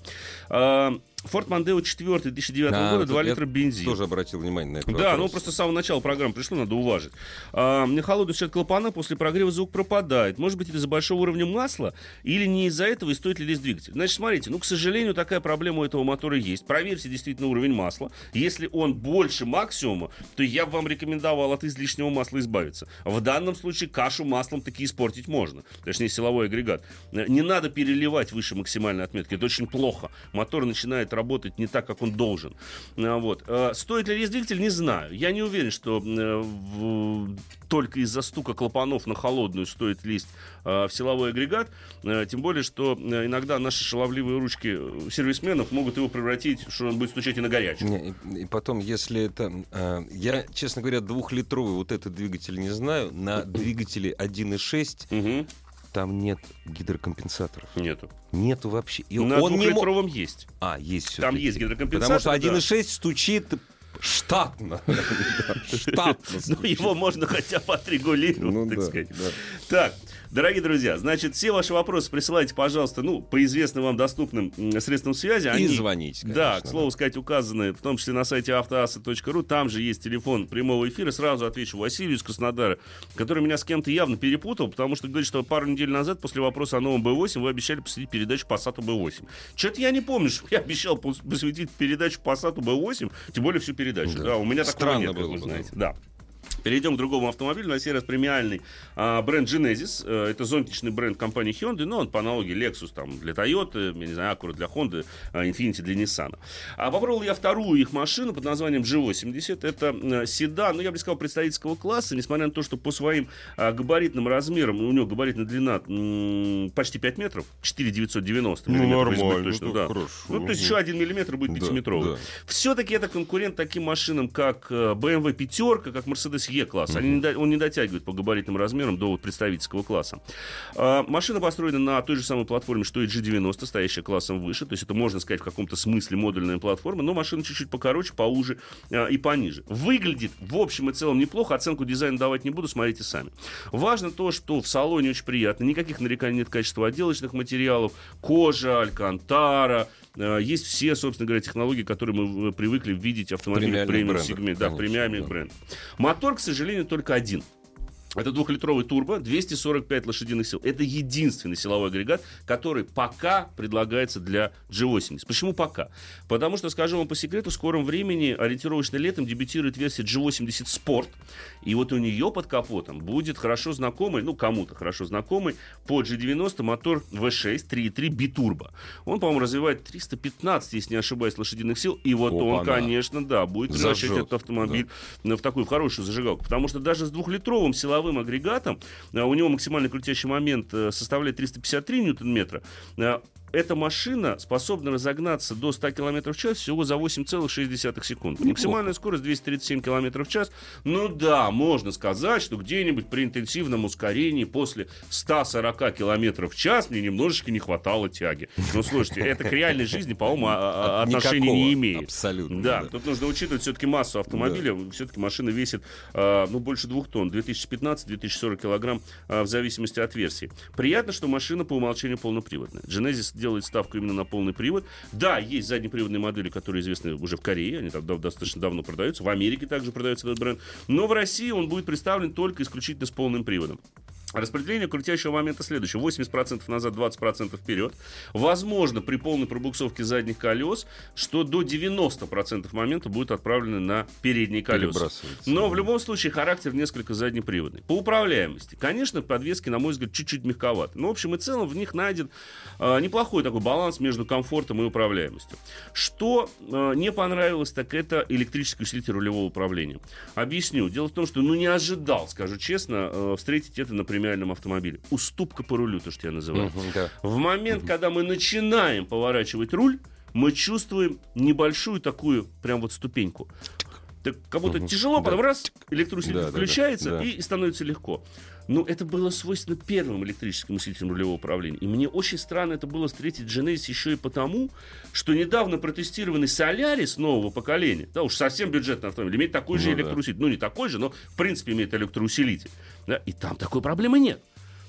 Ford 1.31 1.47
Mondeo 1.47 1.81
4 1.81 2.19
2009 2.19 2.71
А, 2.73 2.91
года, 2.91 3.05
тут 3.05 3.09
2 3.09 3.23
я 3.23 3.29
литра 3.29 3.45
бензин. 3.45 3.85
Тоже 3.85 4.03
обратил 4.03 4.39
внимание 4.39 4.73
на 4.73 4.77
это. 4.79 4.91
Да, 4.91 5.17
ну 5.17 5.29
просто 5.29 5.51
с 5.51 5.55
самого 5.55 5.73
начала 5.73 5.99
программы 5.99 6.33
пришло, 6.33 6.57
надо 6.57 6.75
уважить. 6.75 7.11
А, 7.53 7.85
мне 7.85 8.01
холодный 8.01 8.33
свет 8.35 8.51
клапана, 8.51 8.91
после 8.91 9.15
прогрева 9.15 9.51
звук 9.51 9.71
пропадает. 9.71 10.37
Может 10.37 10.57
быть, 10.57 10.69
это 10.69 10.77
из-за 10.77 10.87
большого 10.87 11.21
уровня 11.21 11.45
масла 11.45 11.93
или 12.23 12.45
не 12.45 12.67
из-за 12.67 12.85
этого, 12.85 13.11
и 13.11 13.13
стоит 13.13 13.39
ли 13.39 13.45
лезть 13.45 13.61
двигатель? 13.61 13.93
Значит, 13.93 14.15
смотрите, 14.15 14.49
ну, 14.49 14.59
к 14.59 14.65
сожалению, 14.65 15.13
такая 15.13 15.39
проблема 15.39 15.79
у 15.79 15.85
этого 15.85 16.03
мотора 16.03 16.37
есть. 16.37 16.65
Проверьте 16.65 17.09
действительно 17.09 17.47
уровень 17.47 17.73
масла. 17.73 18.11
Если 18.33 18.69
он 18.71 18.93
больше 18.93 19.45
максимума, 19.45 20.09
то 20.35 20.43
я 20.43 20.65
бы 20.65 20.73
вам 20.73 20.87
рекомендовал 20.87 21.51
от 21.53 21.63
излишнего 21.63 22.09
масла 22.09 22.39
избавиться. 22.39 22.87
В 23.05 23.21
данном 23.21 23.55
случае 23.55 23.89
кашу 23.89 24.23
маслом 24.23 24.61
таки 24.61 24.83
испортить 24.85 25.27
можно. 25.27 25.63
Точнее, 25.83 26.09
силовой 26.09 26.47
агрегат. 26.47 26.83
Не 27.11 27.41
надо 27.41 27.69
переливать 27.69 28.31
выше 28.31 28.55
максимальной 28.55 29.03
отметки. 29.03 29.35
Это 29.35 29.45
очень 29.45 29.67
плохо. 29.67 30.09
Мотор 30.33 30.65
начинает 30.65 31.09
работать 31.17 31.60
не 31.60 31.67
так, 31.67 31.86
как 31.86 32.01
он 32.01 32.13
должен. 32.13 32.56
А, 32.97 33.17
Вот. 33.17 33.43
А, 33.47 33.73
Стоит 33.73 34.08
ли 34.08 34.15
лезть 34.17 34.32
двигатель, 34.32 34.60
не 34.62 34.69
знаю. 34.69 35.13
Я 35.13 35.32
не 35.34 35.41
уверен, 35.43 35.71
что 35.71 35.97
э, 35.99 36.41
в- 36.41 37.36
только 37.67 37.99
из-за 37.99 38.21
стука 38.21 38.53
клапанов 38.53 39.08
на 39.08 39.15
холодную 39.15 39.65
стоит 39.65 40.06
лезть 40.06 40.30
э, 40.63 40.88
в 40.88 40.89
силовой 40.93 41.32
агрегат. 41.32 41.69
Э, 42.03 42.25
Тем 42.30 42.41
более, 42.41 42.63
что 42.63 42.97
э, 42.97 43.25
иногда 43.25 43.60
наши 43.60 43.84
шаловливые 43.84 44.39
ручки 44.39 44.77
э, 44.80 45.10
сервисменов 45.12 45.71
могут 45.71 45.97
его 45.97 46.08
превратить, 46.08 46.62
что 46.69 46.88
он 46.88 46.97
будет 46.97 47.10
стучать 47.10 47.38
и 47.38 47.41
на 47.41 47.49
горячую. 47.49 47.89
Не, 48.23 48.41
и, 48.41 48.45
потом, 48.45 48.80
если 48.80 49.21
это... 49.23 49.51
э, 49.71 49.99
я, 50.12 50.45
честно 50.53 50.82
говоря, 50.82 51.01
двухлитровый 51.01 51.73
вот 51.73 51.91
этот 51.91 52.15
двигатель 52.15 52.58
не 52.60 52.69
знаю. 52.69 53.12
На 53.13 53.41
двигателе 53.58 54.15
1.6 54.17 55.08
Мгм. 55.10 55.47
Там 55.91 56.19
нет 56.19 56.39
гидрокомпенсаторов. 56.65 57.69
Нету. 57.76 58.10
Нету 58.32 58.69
вообще. 58.69 59.04
И 59.10 59.19
на 59.19 59.39
он 59.41 59.52
не 59.54 59.58
мо- 59.58 59.63
двухлитровом 59.63 60.08
есть. 60.08 60.47
А, 60.60 60.78
есть 60.80 61.08
все 61.10 61.21
Там 61.21 61.36
есть 61.36 61.58
гидрокомпенсатор. 61.58 62.17
Потому 62.17 62.38
что 62.39 62.52
да. 62.52 62.58
1.6 62.58 62.84
стучит 62.84 63.45
штатно. 64.00 64.82
Штатно 65.67 66.39
Ну, 66.47 66.63
его 66.63 66.93
можно 66.93 67.26
хотя 67.26 67.60
бы 67.60 67.73
отрегулировать, 67.73 68.54
Ну 68.54 68.67
так 68.69 68.78
да, 68.80 68.86
сказать. 68.86 69.08
да. 69.10 69.26
Так, 69.69 69.95
дорогие 70.31 70.61
друзья, 70.61 70.97
значит, 70.97 71.35
все 71.35 71.51
ваши 71.51 71.73
вопросы 71.73 72.09
присылайте, 72.09 72.53
пожалуйста, 72.55 73.01
ну, 73.01 73.21
по 73.21 73.43
известным 73.43 73.83
вам 73.83 73.97
доступным 73.97 74.51
средствам 74.79 75.13
связи. 75.13 75.47
И 75.47 75.49
Они, 75.49 75.67
звоните, 75.67 76.27
Да, 76.27 76.51
конечно, 76.51 76.67
к 76.67 76.71
слову 76.71 76.91
сказать, 76.91 77.17
указаны, 77.17 77.73
в 77.73 77.81
том 77.81 77.97
числе 77.97 78.13
на 78.13 78.23
сайте 78.23 78.53
автоаса.ру, 78.53 79.43
там 79.43 79.69
же 79.69 79.81
есть 79.81 80.03
телефон 80.03 80.47
прямого 80.47 80.87
эфира. 80.87 81.11
Сразу 81.11 81.45
отвечу 81.45 81.77
Василию 81.77 82.15
из 82.17 82.23
Краснодара, 82.23 82.77
который 83.15 83.43
меня 83.43 83.57
с 83.57 83.63
кем-то 83.63 83.91
явно 83.91 84.17
перепутал, 84.17 84.67
потому 84.67 84.95
что 84.95 85.07
говорит, 85.07 85.27
что 85.27 85.43
пару 85.43 85.67
недель 85.67 85.89
назад, 85.89 86.19
после 86.21 86.41
вопроса 86.41 86.77
о 86.77 86.81
новом 86.81 87.05
Б8, 87.05 87.39
вы 87.41 87.49
обещали 87.49 87.79
посвятить 87.79 88.09
передачу 88.09 88.45
Passat 88.47 88.75
B8. 88.77 89.25
Что-то 89.55 89.81
я 89.81 89.91
не 89.91 90.01
помню, 90.01 90.29
что 90.29 90.45
я 90.51 90.59
обещал 90.59 90.97
пос- 90.97 91.27
посвятить 91.27 91.69
передачу 91.71 92.19
Passat 92.23 92.55
B8, 92.55 93.11
тем 93.33 93.43
более 93.43 93.59
всю 93.61 93.73
передачу. 93.73 94.17
Да. 94.17 94.23
Да, 94.23 94.37
у 94.37 94.45
меня 94.45 94.63
такого 94.63 94.81
Странно 94.81 94.99
нет, 94.99 95.15
было 95.15 95.27
вы 95.27 95.33
бы, 95.33 95.39
знаете. 95.39 95.69
Да. 95.73 95.95
Перейдем 96.67 96.95
к 96.95 96.97
другому 96.97 97.30
автомобилю, 97.30 97.69
на 97.69 97.80
сей 97.80 97.93
раз 97.93 98.03
премиальный 98.03 98.62
а, 98.97 99.21
бренд 99.21 99.47
Genesis. 99.47 100.03
Э, 100.06 100.32
Это 100.32 100.43
зонтичный 100.43 100.91
бренд 100.91 101.15
компании 101.17 101.53
Hyundai, 101.58 101.86
но 101.86 101.99
он 101.99 102.10
по 102.10 102.19
аналогии 102.19 102.53
Lexus 102.53 102.91
там, 102.93 103.17
для 103.19 103.32
Toyota, 103.32 103.93
я 103.97 104.06
не 104.06 104.13
знаю, 104.13 104.36
Acura 104.36 104.51
для 104.51 104.65
Honda, 104.65 105.06
а, 105.32 105.45
Infiniti 105.45 105.82
для 105.82 105.95
Nissan. 105.95 106.38
А 106.75 106.91
попробовал 106.91 107.23
я 107.23 107.34
вторую 107.34 107.80
их 107.80 107.93
машину 107.93 108.34
под 108.34 108.43
названием 108.43 108.82
G80. 108.82 109.65
Это 109.65 109.95
э, 110.23 110.25
седан, 110.25 110.75
ну 110.75 110.82
я 110.82 110.91
бы 110.91 110.97
сказал, 110.97 111.15
представительского 111.15 111.75
класса, 111.77 112.17
несмотря 112.17 112.47
на 112.47 112.51
то, 112.51 112.62
что 112.63 112.75
по 112.75 112.91
своим 112.91 113.30
а, 113.56 113.71
габаритным 113.71 114.27
размерам, 114.27 114.82
у 114.86 114.91
него 114.91 115.06
габаритная 115.06 115.45
длина 115.45 115.80
м, 115.88 116.69
почти 116.71 116.99
5 116.99 117.17
метров, 117.17 117.45
4,990 117.62 118.69
Ну, 118.69 118.77
миллиметров, 118.77 119.17
нормально, 119.17 119.43
точным, 119.51 119.69
ну, 119.69 119.73
да. 119.73 119.88
хорошо. 119.88 120.10
Ну, 120.27 120.39
то 120.41 120.49
есть 120.49 120.62
еще 120.62 120.75
1 120.75 120.97
миллиметр 120.99 121.38
будет 121.38 121.58
Да, 121.58 121.65
5-метровый. 121.65 122.15
да. 122.15 122.17
Все-таки 122.45 122.93
это 122.93 123.08
конкурент 123.08 123.56
таким 123.56 123.84
машинам, 123.84 124.27
как 124.27 124.67
э, 124.69 124.91
BMW 124.95 125.32
пятерка, 125.32 125.91
как 125.91 126.08
Mercedes 126.08 126.56
E-класс. 126.57 126.95
Они 126.95 127.09
не 127.09 127.35
он 127.35 127.49
не 127.49 127.57
дотягивает 127.57 128.03
по 128.03 128.13
габаритным 128.13 128.57
размерам 128.57 128.97
до 128.97 129.09
вот 129.09 129.21
представительского 129.21 129.83
класса. 129.83 130.19
А, 130.75 131.03
машина 131.07 131.39
построена 131.39 131.79
на 131.79 132.01
той 132.01 132.15
же 132.15 132.23
самой 132.23 132.45
платформе, 132.45 132.83
что 132.83 133.01
и 133.01 133.07
G90, 133.07 133.65
стоящая 133.65 134.01
классом 134.01 134.43
выше. 134.43 134.65
То 134.65 134.73
есть 134.73 134.83
это, 134.83 134.93
можно 134.93 135.19
сказать, 135.19 135.41
в 135.41 135.43
каком-то 135.43 135.75
смысле 135.75 136.17
модульная 136.17 136.57
платформа, 136.57 137.03
но 137.03 137.13
машина 137.13 137.43
чуть-чуть 137.43 137.69
покороче, 137.69 138.13
поуже 138.13 138.57
а, 138.91 139.07
и 139.07 139.17
пониже. 139.17 139.63
Выглядит 139.67 140.31
в 140.39 140.57
общем 140.57 140.89
и 140.89 140.93
целом 140.93 141.19
неплохо. 141.19 141.55
Оценку 141.55 141.85
дизайна 141.85 142.17
давать 142.17 142.43
не 142.43 142.49
буду, 142.49 142.67
смотрите 142.67 143.03
сами. 143.03 143.31
Важно 143.71 144.11
то, 144.11 144.31
что 144.31 144.61
в 144.61 144.67
салоне 144.67 145.11
очень 145.11 145.25
приятно. 145.25 145.63
Никаких 145.63 145.99
нареканий 145.99 146.37
нет 146.37 146.49
качества 146.49 146.87
отделочных 146.87 147.33
материалов. 147.33 147.93
Кожа, 148.21 148.81
алькантара, 148.81 149.87
Э, 150.17 150.39
Есть 150.41 150.65
все, 150.65 150.95
собственно 150.95 151.27
говоря, 151.27 151.41
технологии, 151.41 151.83
которые 151.83 152.15
мы 152.15 152.51
привыкли 152.51 152.93
видеть 152.93 153.31
в 153.31 153.35
автомобилях 153.35 153.87
Премиальных 153.87 153.95
премиум 153.95 154.19
сегменте. 154.19 154.59
Да, 154.59 154.69
премиальных 154.71 155.21
да. 155.21 155.27
брендов. 155.27 155.57
Мотор, 155.97 156.35
к 156.38 156.39
сожалению, 156.39 156.86
только 156.86 157.15
один. 157.15 157.43
Это 158.17 158.32
двухлитровый 158.32 158.84
турбо, 158.84 159.19
245 159.19 160.08
лошадиных 160.08 160.47
сил. 160.47 160.60
Это 160.63 160.82
единственный 160.82 161.56
силовой 161.56 161.89
агрегат, 161.89 162.23
который 162.47 162.84
пока 162.84 163.49
предлагается 163.56 164.19
для 164.19 164.51
G80. 164.69 165.27
Почему 165.27 165.53
пока? 165.53 165.89
Потому 166.27 166.58
что, 166.58 166.69
скажу 166.71 166.97
вам 166.97 167.08
по 167.08 167.15
секрету, 167.15 167.51
в 167.51 167.53
скором 167.53 167.86
времени, 167.86 168.36
ориентировочно 168.38 168.97
летом, 168.97 169.27
дебютирует 169.27 169.77
версия 169.77 170.01
G80 170.01 170.65
Sport. 170.65 171.10
И 171.63 171.75
вот 171.75 171.93
у 171.93 171.97
нее 171.97 172.32
под 172.32 172.47
капотом 172.47 172.97
будет 172.99 173.38
хорошо 173.38 173.71
знакомый, 173.71 174.23
ну, 174.23 174.36
кому-то 174.36 174.73
хорошо 174.73 175.06
знакомый, 175.06 175.56
по 175.86 176.01
G90 176.01 176.63
мотор 176.63 177.03
V6 177.12 177.67
3.3 177.69 178.10
битурбо. 178.10 178.73
Он, 179.06 179.19
по-моему, 179.19 179.41
развивает 179.41 179.84
315, 179.84 180.73
если 180.73 180.95
не 180.95 180.99
ошибаюсь, 180.99 181.38
лошадиных 181.38 181.77
сил. 181.77 181.99
И 182.03 182.15
вот 182.15 182.34
Опа-на. 182.34 182.45
он, 182.45 182.65
конечно, 182.65 183.23
да, 183.23 183.45
будет 183.45 183.73
превращать 183.73 184.10
этот 184.10 184.34
автомобиль 184.34 184.88
в 185.23 185.38
такую 185.38 185.67
хорошую 185.67 186.03
зажигалку. 186.03 186.43
Потому 186.43 186.67
что 186.67 186.80
даже 186.80 187.06
с 187.06 187.12
двухлитровым 187.12 187.75
силовым 187.75 188.06
агрегатом, 188.17 188.79
а, 189.13 189.25
у 189.25 189.33
него 189.33 189.49
максимальный 189.49 189.89
крутящий 189.89 190.29
момент 190.29 190.73
э, 190.73 190.91
составляет 190.91 191.37
353 191.37 192.01
ньютон-метра, 192.01 192.61
а, 192.97 193.21
эта 193.51 193.75
машина 193.75 194.38
способна 194.39 194.91
разогнаться 194.91 195.55
до 195.55 195.71
100 195.71 195.91
км 195.91 196.33
в 196.33 196.38
час 196.38 196.57
всего 196.57 196.83
за 196.83 196.95
8,6 196.95 198.03
секунд. 198.03 198.39
Максимальная 198.39 198.93
скорость 198.93 199.23
237 199.23 199.81
км 199.81 200.23
в 200.23 200.27
час. 200.27 200.51
Ну 200.83 201.07
да, 201.07 201.49
можно 201.51 201.91
сказать, 201.91 202.41
что 202.41 202.57
где-нибудь 202.57 203.07
при 203.07 203.23
интенсивном 203.23 203.86
ускорении 203.86 204.43
после 204.43 204.88
140 205.10 205.91
км 205.95 206.47
в 206.47 206.55
час 206.55 206.89
мне 206.89 207.01
немножечко 207.01 207.51
не 207.51 207.60
хватало 207.60 208.10
тяги. 208.10 208.49
Ну, 208.73 208.83
слушайте, 208.83 209.21
это 209.21 209.43
к 209.43 209.51
реальной 209.51 209.86
жизни, 209.86 210.13
по-моему, 210.13 210.47
а- 210.47 210.99
а- 210.99 211.03
отношения 211.03 211.39
Никакого. 211.39 211.55
не 211.55 211.73
имеет. 211.73 212.03
Абсолютно. 212.03 212.62
Да, 212.62 212.83
тут 212.86 213.05
нужно 213.05 213.27
учитывать 213.27 213.62
все-таки 213.62 213.86
массу 213.86 214.19
автомобиля. 214.19 214.75
Все-таки 214.91 215.19
машина 215.19 215.49
весит 215.49 215.83
а, 216.13 216.47
ну, 216.49 216.60
больше 216.60 216.88
двух 216.88 217.07
тонн, 217.07 217.29
2015-2040 217.29 218.57
килограмм, 218.57 219.01
а, 219.27 219.43
в 219.43 219.47
зависимости 219.47 219.99
от 219.99 220.15
версии. 220.15 220.51
Приятно, 220.75 221.12
что 221.13 221.27
машина 221.27 221.63
по 221.65 221.73
умолчанию 221.73 222.17
полноприводная. 222.17 222.83
Genesis 222.83 223.37
делает 223.38 223.65
ставку 223.65 223.97
именно 223.97 224.13
на 224.13 224.26
полный 224.26 224.54
привод. 224.54 224.86
Да, 225.12 225.38
есть 225.38 225.67
заднеприводные 225.67 226.19
модели, 226.19 226.50
которые 226.50 226.82
известны 226.82 227.13
уже 227.15 227.38
в 227.38 227.41
Корее, 227.41 227.80
они 227.80 227.89
там 227.89 228.06
достаточно 228.19 228.62
давно 228.62 228.84
продаются. 228.84 229.23
В 229.23 229.30
Америке 229.30 229.67
также 229.67 229.91
продается 229.91 230.28
этот 230.28 230.39
бренд. 230.39 230.60
Но 230.88 231.08
в 231.08 231.13
России 231.13 231.52
он 231.52 231.69
будет 231.69 231.86
представлен 231.86 232.34
только 232.34 232.63
исключительно 232.63 233.06
с 233.06 233.12
полным 233.12 233.43
приводом. 233.43 233.80
Распределение 234.33 234.89
крутящего 234.89 235.31
момента 235.31 235.63
следующее. 235.63 236.01
80% 236.01 236.63
назад, 236.67 236.93
20% 236.95 237.55
вперед. 237.55 237.93
Возможно, 238.33 239.01
при 239.01 239.15
полной 239.15 239.47
пробуксовке 239.47 240.03
задних 240.03 240.37
колес, 240.37 240.85
что 241.15 241.43
до 241.43 241.61
90% 241.61 242.67
момента 242.73 243.07
будет 243.07 243.31
отправлено 243.31 243.79
на 243.79 244.07
передние 244.21 244.63
колеса. 244.63 245.09
Но 245.45 245.69
в 245.69 245.75
любом 245.75 245.99
случае 245.99 246.31
характер 246.31 246.73
несколько 246.73 247.13
заднеприводный. 247.13 247.83
По 247.83 247.93
управляемости. 247.93 248.75
Конечно, 248.75 249.21
подвески, 249.21 249.69
на 249.69 249.79
мой 249.79 249.93
взгляд, 249.93 250.11
чуть-чуть 250.11 250.43
мягковаты. 250.43 250.99
Но 250.99 251.07
в 251.07 251.11
общем 251.11 251.33
и 251.33 251.37
целом 251.37 251.67
в 251.67 251.75
них 251.77 251.93
найден 251.93 252.29
э, 252.79 252.99
неплохой 252.99 253.43
такой 253.43 253.61
баланс 253.61 254.01
между 254.01 254.25
комфортом 254.25 254.81
и 254.81 254.85
управляемостью. 254.85 255.57
Что 255.93 256.49
э, 256.59 256.93
не 256.95 257.13
понравилось, 257.13 257.71
так 257.71 257.93
это 257.93 258.25
электрический 258.27 258.83
усилитель 258.83 259.13
рулевого 259.13 259.45
управления. 259.45 259.99
Объясню. 260.35 260.89
Дело 260.89 261.07
в 261.07 261.11
том, 261.11 261.25
что 261.25 261.41
ну 261.41 261.55
не 261.55 261.67
ожидал, 261.67 262.27
скажу 262.27 262.57
честно, 262.57 263.09
э, 263.11 263.35
встретить 263.37 263.79
это 263.79 263.93
на 263.93 264.03
премиальном 264.17 264.51
автомобиле. 264.51 264.99
Уступка 265.12 265.62
по 265.63 265.77
рулю, 265.77 265.99
то, 265.99 266.10
что 266.12 266.27
я 266.27 266.34
называю. 266.34 266.65
Мгм, 266.75 266.82
да. 266.93 267.10
В 267.21 267.38
момент, 267.38 267.86
когда 267.86 268.10
мы 268.10 268.23
начинаем 268.23 269.06
поворачивать 269.06 269.73
руль, 269.73 269.99
мы 270.34 270.51
чувствуем 270.51 271.19
небольшую 271.36 272.01
такую 272.01 272.47
прям 272.63 272.82
вот 272.82 272.91
ступеньку. 272.93 273.47
Так 274.23 274.36
как 274.49 274.62
будто 274.62 274.80
Мгм. 274.80 274.88
тяжело, 274.88 275.21
потом 275.21 275.39
Да. 275.41 275.45
раз, 275.45 275.71
электросвет 275.91 276.34
Да, 276.34 276.39
да, 276.41 276.45
да, 276.47 276.51
включается 276.51 277.10
да. 277.12 277.23
и 277.23 277.39
становится 277.41 277.84
легко. 277.84 278.23
Ну, 278.67 278.84
это 278.84 279.06
было 279.06 279.30
свойственно 279.30 279.77
первым 279.77 280.23
электрическим 280.25 280.75
усилителям 280.75 281.12
рулевого 281.12 281.36
управления. 281.36 281.77
И 281.77 281.88
мне 281.88 282.08
очень 282.08 282.38
странно 282.38 282.73
это 282.73 282.88
было 282.88 283.08
встретить 283.08 283.45
Genesis 283.45 283.89
еще 283.89 284.13
и 284.13 284.15
потому, 284.15 284.69
что 285.13 285.34
недавно 285.34 285.77
протестированный 285.77 286.47
Солярис 286.47 287.17
нового 287.17 287.49
поколения, 287.49 288.10
да 288.13 288.23
уж 288.23 288.36
совсем 288.36 288.69
бюджетный 288.71 289.10
автомобиль, 289.10 289.38
имеет 289.38 289.51
такой 289.51 289.80
же 289.80 289.89
Ну 289.89 289.95
да. 289.95 290.01
электроусилитель. 290.01 290.41
Ну, 290.41 290.47
не 290.49 290.58
такой 290.58 290.89
же, 290.89 290.99
но 290.99 291.12
в 291.12 291.36
принципе 291.38 291.71
имеет 291.71 291.93
электроусилитель. 291.93 292.69
Да, 293.08 293.17
и 293.25 293.32
там 293.32 293.56
такой 293.56 293.82
проблемы 293.82 294.19
нет. 294.19 294.41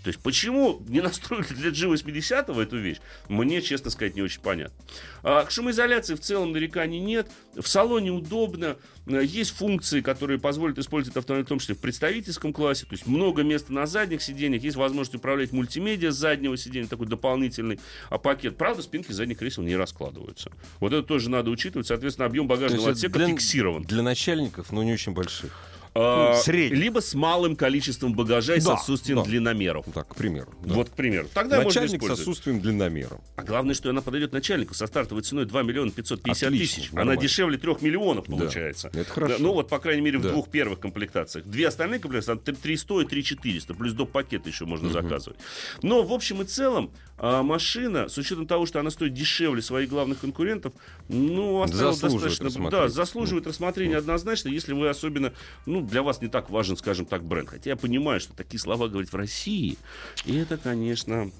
То 0.09 0.11
есть 0.11 0.23
почему 0.23 0.81
не 0.89 1.03
настроили 1.03 1.53
для 1.53 1.69
G80 1.69 2.63
эту 2.63 2.79
вещь, 2.79 2.97
мне, 3.29 3.61
честно 3.61 3.91
сказать, 3.91 4.17
не 4.17 4.23
очень 4.23 4.41
понятно. 4.41 4.75
А, 5.23 5.45
к 5.45 5.51
шумоизоляции 5.51 6.15
в 6.15 6.21
целом 6.21 6.53
нареканий 6.53 6.99
нет. 6.99 7.31
В 7.55 7.69
салоне 7.69 8.11
удобно. 8.11 8.79
Э, 9.07 9.23
Есть 9.23 9.51
функции, 9.51 10.01
которые 10.01 10.39
позволят 10.39 10.79
использовать 10.79 11.19
автомобиль, 11.19 11.45
в 11.45 11.49
том 11.51 11.59
числе 11.59 11.75
в 11.75 11.81
представительском 11.81 12.55
классе. 12.55 12.87
То 12.87 12.95
есть 12.95 13.07
много 13.07 13.43
места 13.43 13.71
на 13.75 13.85
задних 13.85 14.23
сиденьях. 14.23 14.63
Есть 14.63 14.79
возможность 14.79 15.15
управлять 15.15 15.53
мультимедиа 15.53 16.11
с 16.11 16.17
заднего 16.17 16.57
сиденья, 16.57 16.89
такой 16.89 17.07
дополнительный 17.07 17.79
а, 18.09 18.17
пакет. 18.17 18.57
Правда, 18.57 18.83
спинки 18.83 19.13
задних 19.13 19.37
кресел 19.37 19.63
не 19.63 19.77
раскладываются. 19.77 20.51
Вот 20.81 20.95
это 20.95 21.03
тоже 21.03 21.29
надо 21.29 21.51
учитывать. 21.51 21.87
Соответственно, 21.87 22.25
объем 22.25 22.47
багажного 22.47 22.93
отсека 22.93 23.19
для, 23.19 23.27
фиксирован. 23.27 23.83
для 23.83 24.01
начальников, 24.01 24.73
но 24.73 24.83
не 24.83 24.95
очень 24.95 25.13
больших. 25.13 25.68
А, 25.95 26.35
средний. 26.35 26.77
Либо 26.79 27.01
с 27.01 27.15
малым 27.15 27.57
количеством 27.57 28.15
багажа 28.15 28.55
и 28.57 28.61
с 28.61 28.65
Да, 28.65 28.75
отсутствием 28.75 29.19
да. 29.19 29.25
длинномеров. 29.25 29.87
Ну, 29.87 29.93
Так, 29.93 30.09
к 30.09 30.15
примеру. 30.15 30.53
да. 30.65 30.75
Вот, 30.75 30.91
к 30.91 30.93
примеру. 30.93 31.29
Тогда 31.35 31.63
Начальник 31.63 32.03
с 32.03 32.11
отсутствием 32.11 32.61
длинномера. 32.61 33.21
А 33.37 33.43
главное, 33.43 33.75
что 33.75 33.91
она 33.91 34.01
подойдет 34.01 34.33
начальнику 34.33 34.75
со 34.75 34.87
стартовой 34.87 35.23
ценой 35.23 35.45
2 35.47 35.63
миллиона 35.63 35.91
550 35.91 36.49
Отлично, 36.49 36.77
тысяч. 36.77 36.93
нормально. 36.93 37.13
Она 37.13 37.21
дешевле 37.21 37.59
3 37.59 37.77
миллионов 37.81 38.27
получается. 38.27 38.91
это 38.93 39.11
хорошо. 39.11 39.37
Да, 39.39 39.43
Ну 39.43 39.53
вот, 39.53 39.69
по 39.69 39.79
крайней 39.79 40.03
мере, 40.03 40.19
в 40.19 40.23
Да. 40.23 40.31
двух 40.31 40.49
первых 40.49 40.81
комплектациях. 40.81 41.45
Две 41.47 41.69
остальные 41.69 42.01
комплектации, 42.01 42.39
там 42.41 42.55
300 42.57 43.01
и 43.01 43.05
3400, 43.07 43.75
плюс 43.75 43.93
доп. 43.93 44.13
пакет 44.13 44.47
еще 44.47 44.65
можно 44.65 44.89
заказывать. 44.91 45.39
Но 45.83 46.03
в 46.03 46.13
общем 46.13 46.43
и 46.43 46.45
целом 46.45 46.91
а, 47.19 47.43
машина, 47.43 48.09
с 48.09 48.17
учетом 48.17 48.47
того, 48.47 48.65
что 48.65 48.79
она 48.81 48.91
стоит 48.91 49.13
дешевле 49.13 49.61
своих 49.61 49.89
главных 49.91 50.21
конкурентов, 50.21 50.73
ну, 51.09 51.63
оставила 51.63 51.93
Заслуживает 51.93 52.39
достаточно... 52.39 52.71
Да, 52.71 52.89
заслуживает 52.89 53.47
рассмотрения 53.47 53.97
однозначно, 53.97 54.49
если 54.49 54.73
вы 54.73 54.89
особенно, 54.89 55.33
ну, 55.67 55.78
для 55.83 56.03
вас 56.03 56.21
не 56.21 56.29
так 56.29 56.51
важен, 56.51 56.77
скажем 56.77 57.07
так, 57.07 57.25
бренд. 57.25 57.49
Хотя 57.49 57.71
я 57.71 57.77
понимаю, 57.77 58.21
что 58.21 58.35
такие 58.35 58.61
слова 58.61 58.89
говорить 58.89 59.13
в 59.13 59.17
России, 59.17 59.77
и 60.25 60.37
это, 60.37 60.57
конечно, 60.57 61.31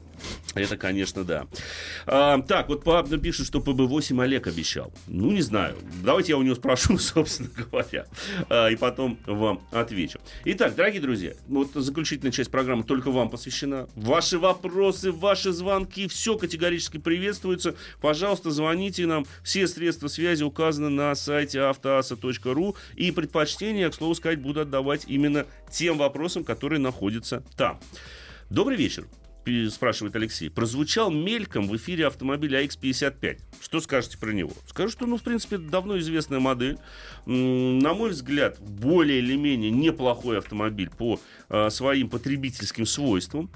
это, 0.55 0.77
конечно, 0.77 1.25
да. 1.25 1.47
А, 2.07 2.41
так, 2.43 2.69
вот 2.69 2.85
Пап 2.85 3.09
пишет, 3.21 3.47
что 3.47 3.59
ПБ-8 3.59 4.23
Олег 4.23 4.47
обещал. 4.47 4.93
Ну, 5.07 5.31
не 5.31 5.43
знаю. 5.43 5.77
Давайте 6.03 6.33
я 6.33 6.39
у 6.39 6.43
него 6.43 6.55
спрошу, 6.55 6.99
собственно 6.99 7.51
говоря. 7.57 8.07
А, 8.49 8.69
и 8.69 8.77
потом 8.77 9.19
вам 9.27 9.63
отвечу. 9.71 10.19
Итак, 10.45 10.75
дорогие 10.75 11.01
друзья, 11.01 11.33
вот 11.47 11.73
заключительная 11.75 12.33
часть 12.33 12.51
программы 12.51 12.85
только 12.85 13.11
вам 13.11 13.31
посвящена. 13.31 13.89
Ваши 13.95 14.39
вопросы, 14.39 15.13
ваши 15.13 15.53
звонки, 15.53 16.09
все 16.09 16.37
категорически 16.37 16.99
приветствуется. 16.99 17.75
Пожалуйста, 18.01 18.51
звоните 18.51 19.07
нам. 19.07 19.27
Все 19.43 19.67
средства 19.67 20.09
связи 20.09 20.43
указаны 20.43 20.89
на 20.89 21.15
сайте 21.15 21.61
автоаса.ру. 21.61 22.77
И 22.97 23.11
предпочтение, 23.11 23.91
к 23.91 23.95
слову 23.95 24.15
сказать, 24.15 24.41
буду 24.41 24.61
отдавать 24.61 25.05
именно 25.07 25.47
тем 25.71 25.99
вопросам, 25.99 26.45
которые 26.45 26.81
находятся 26.81 27.43
там. 27.57 27.81
Добрый 28.51 28.77
вечер 28.77 29.05
спрашивает 29.71 30.17
Алексей, 30.17 30.49
прозвучал 30.51 31.11
мельком 31.11 31.69
в 31.69 31.77
эфире 31.77 32.07
автомобиля 32.07 32.65
AX55. 32.65 33.39
Что 33.61 33.81
скажете 33.81 34.19
про 34.19 34.33
него? 34.33 34.53
Скажу, 34.67 34.91
что, 34.91 35.07
ну, 35.07 35.17
в 35.17 35.23
принципе, 35.23 35.59
давно 35.59 35.99
известная 35.99 36.41
модель. 36.41 36.79
На 37.27 37.95
мой 37.95 38.11
взгляд, 38.11 38.59
более 38.61 39.19
или 39.19 39.37
менее 39.37 39.71
неплохой 39.71 40.39
автомобиль 40.39 40.91
по 40.91 41.21
а, 41.49 41.71
своим 41.71 42.09
потребительским 42.09 42.87
свойствам. 42.87 43.51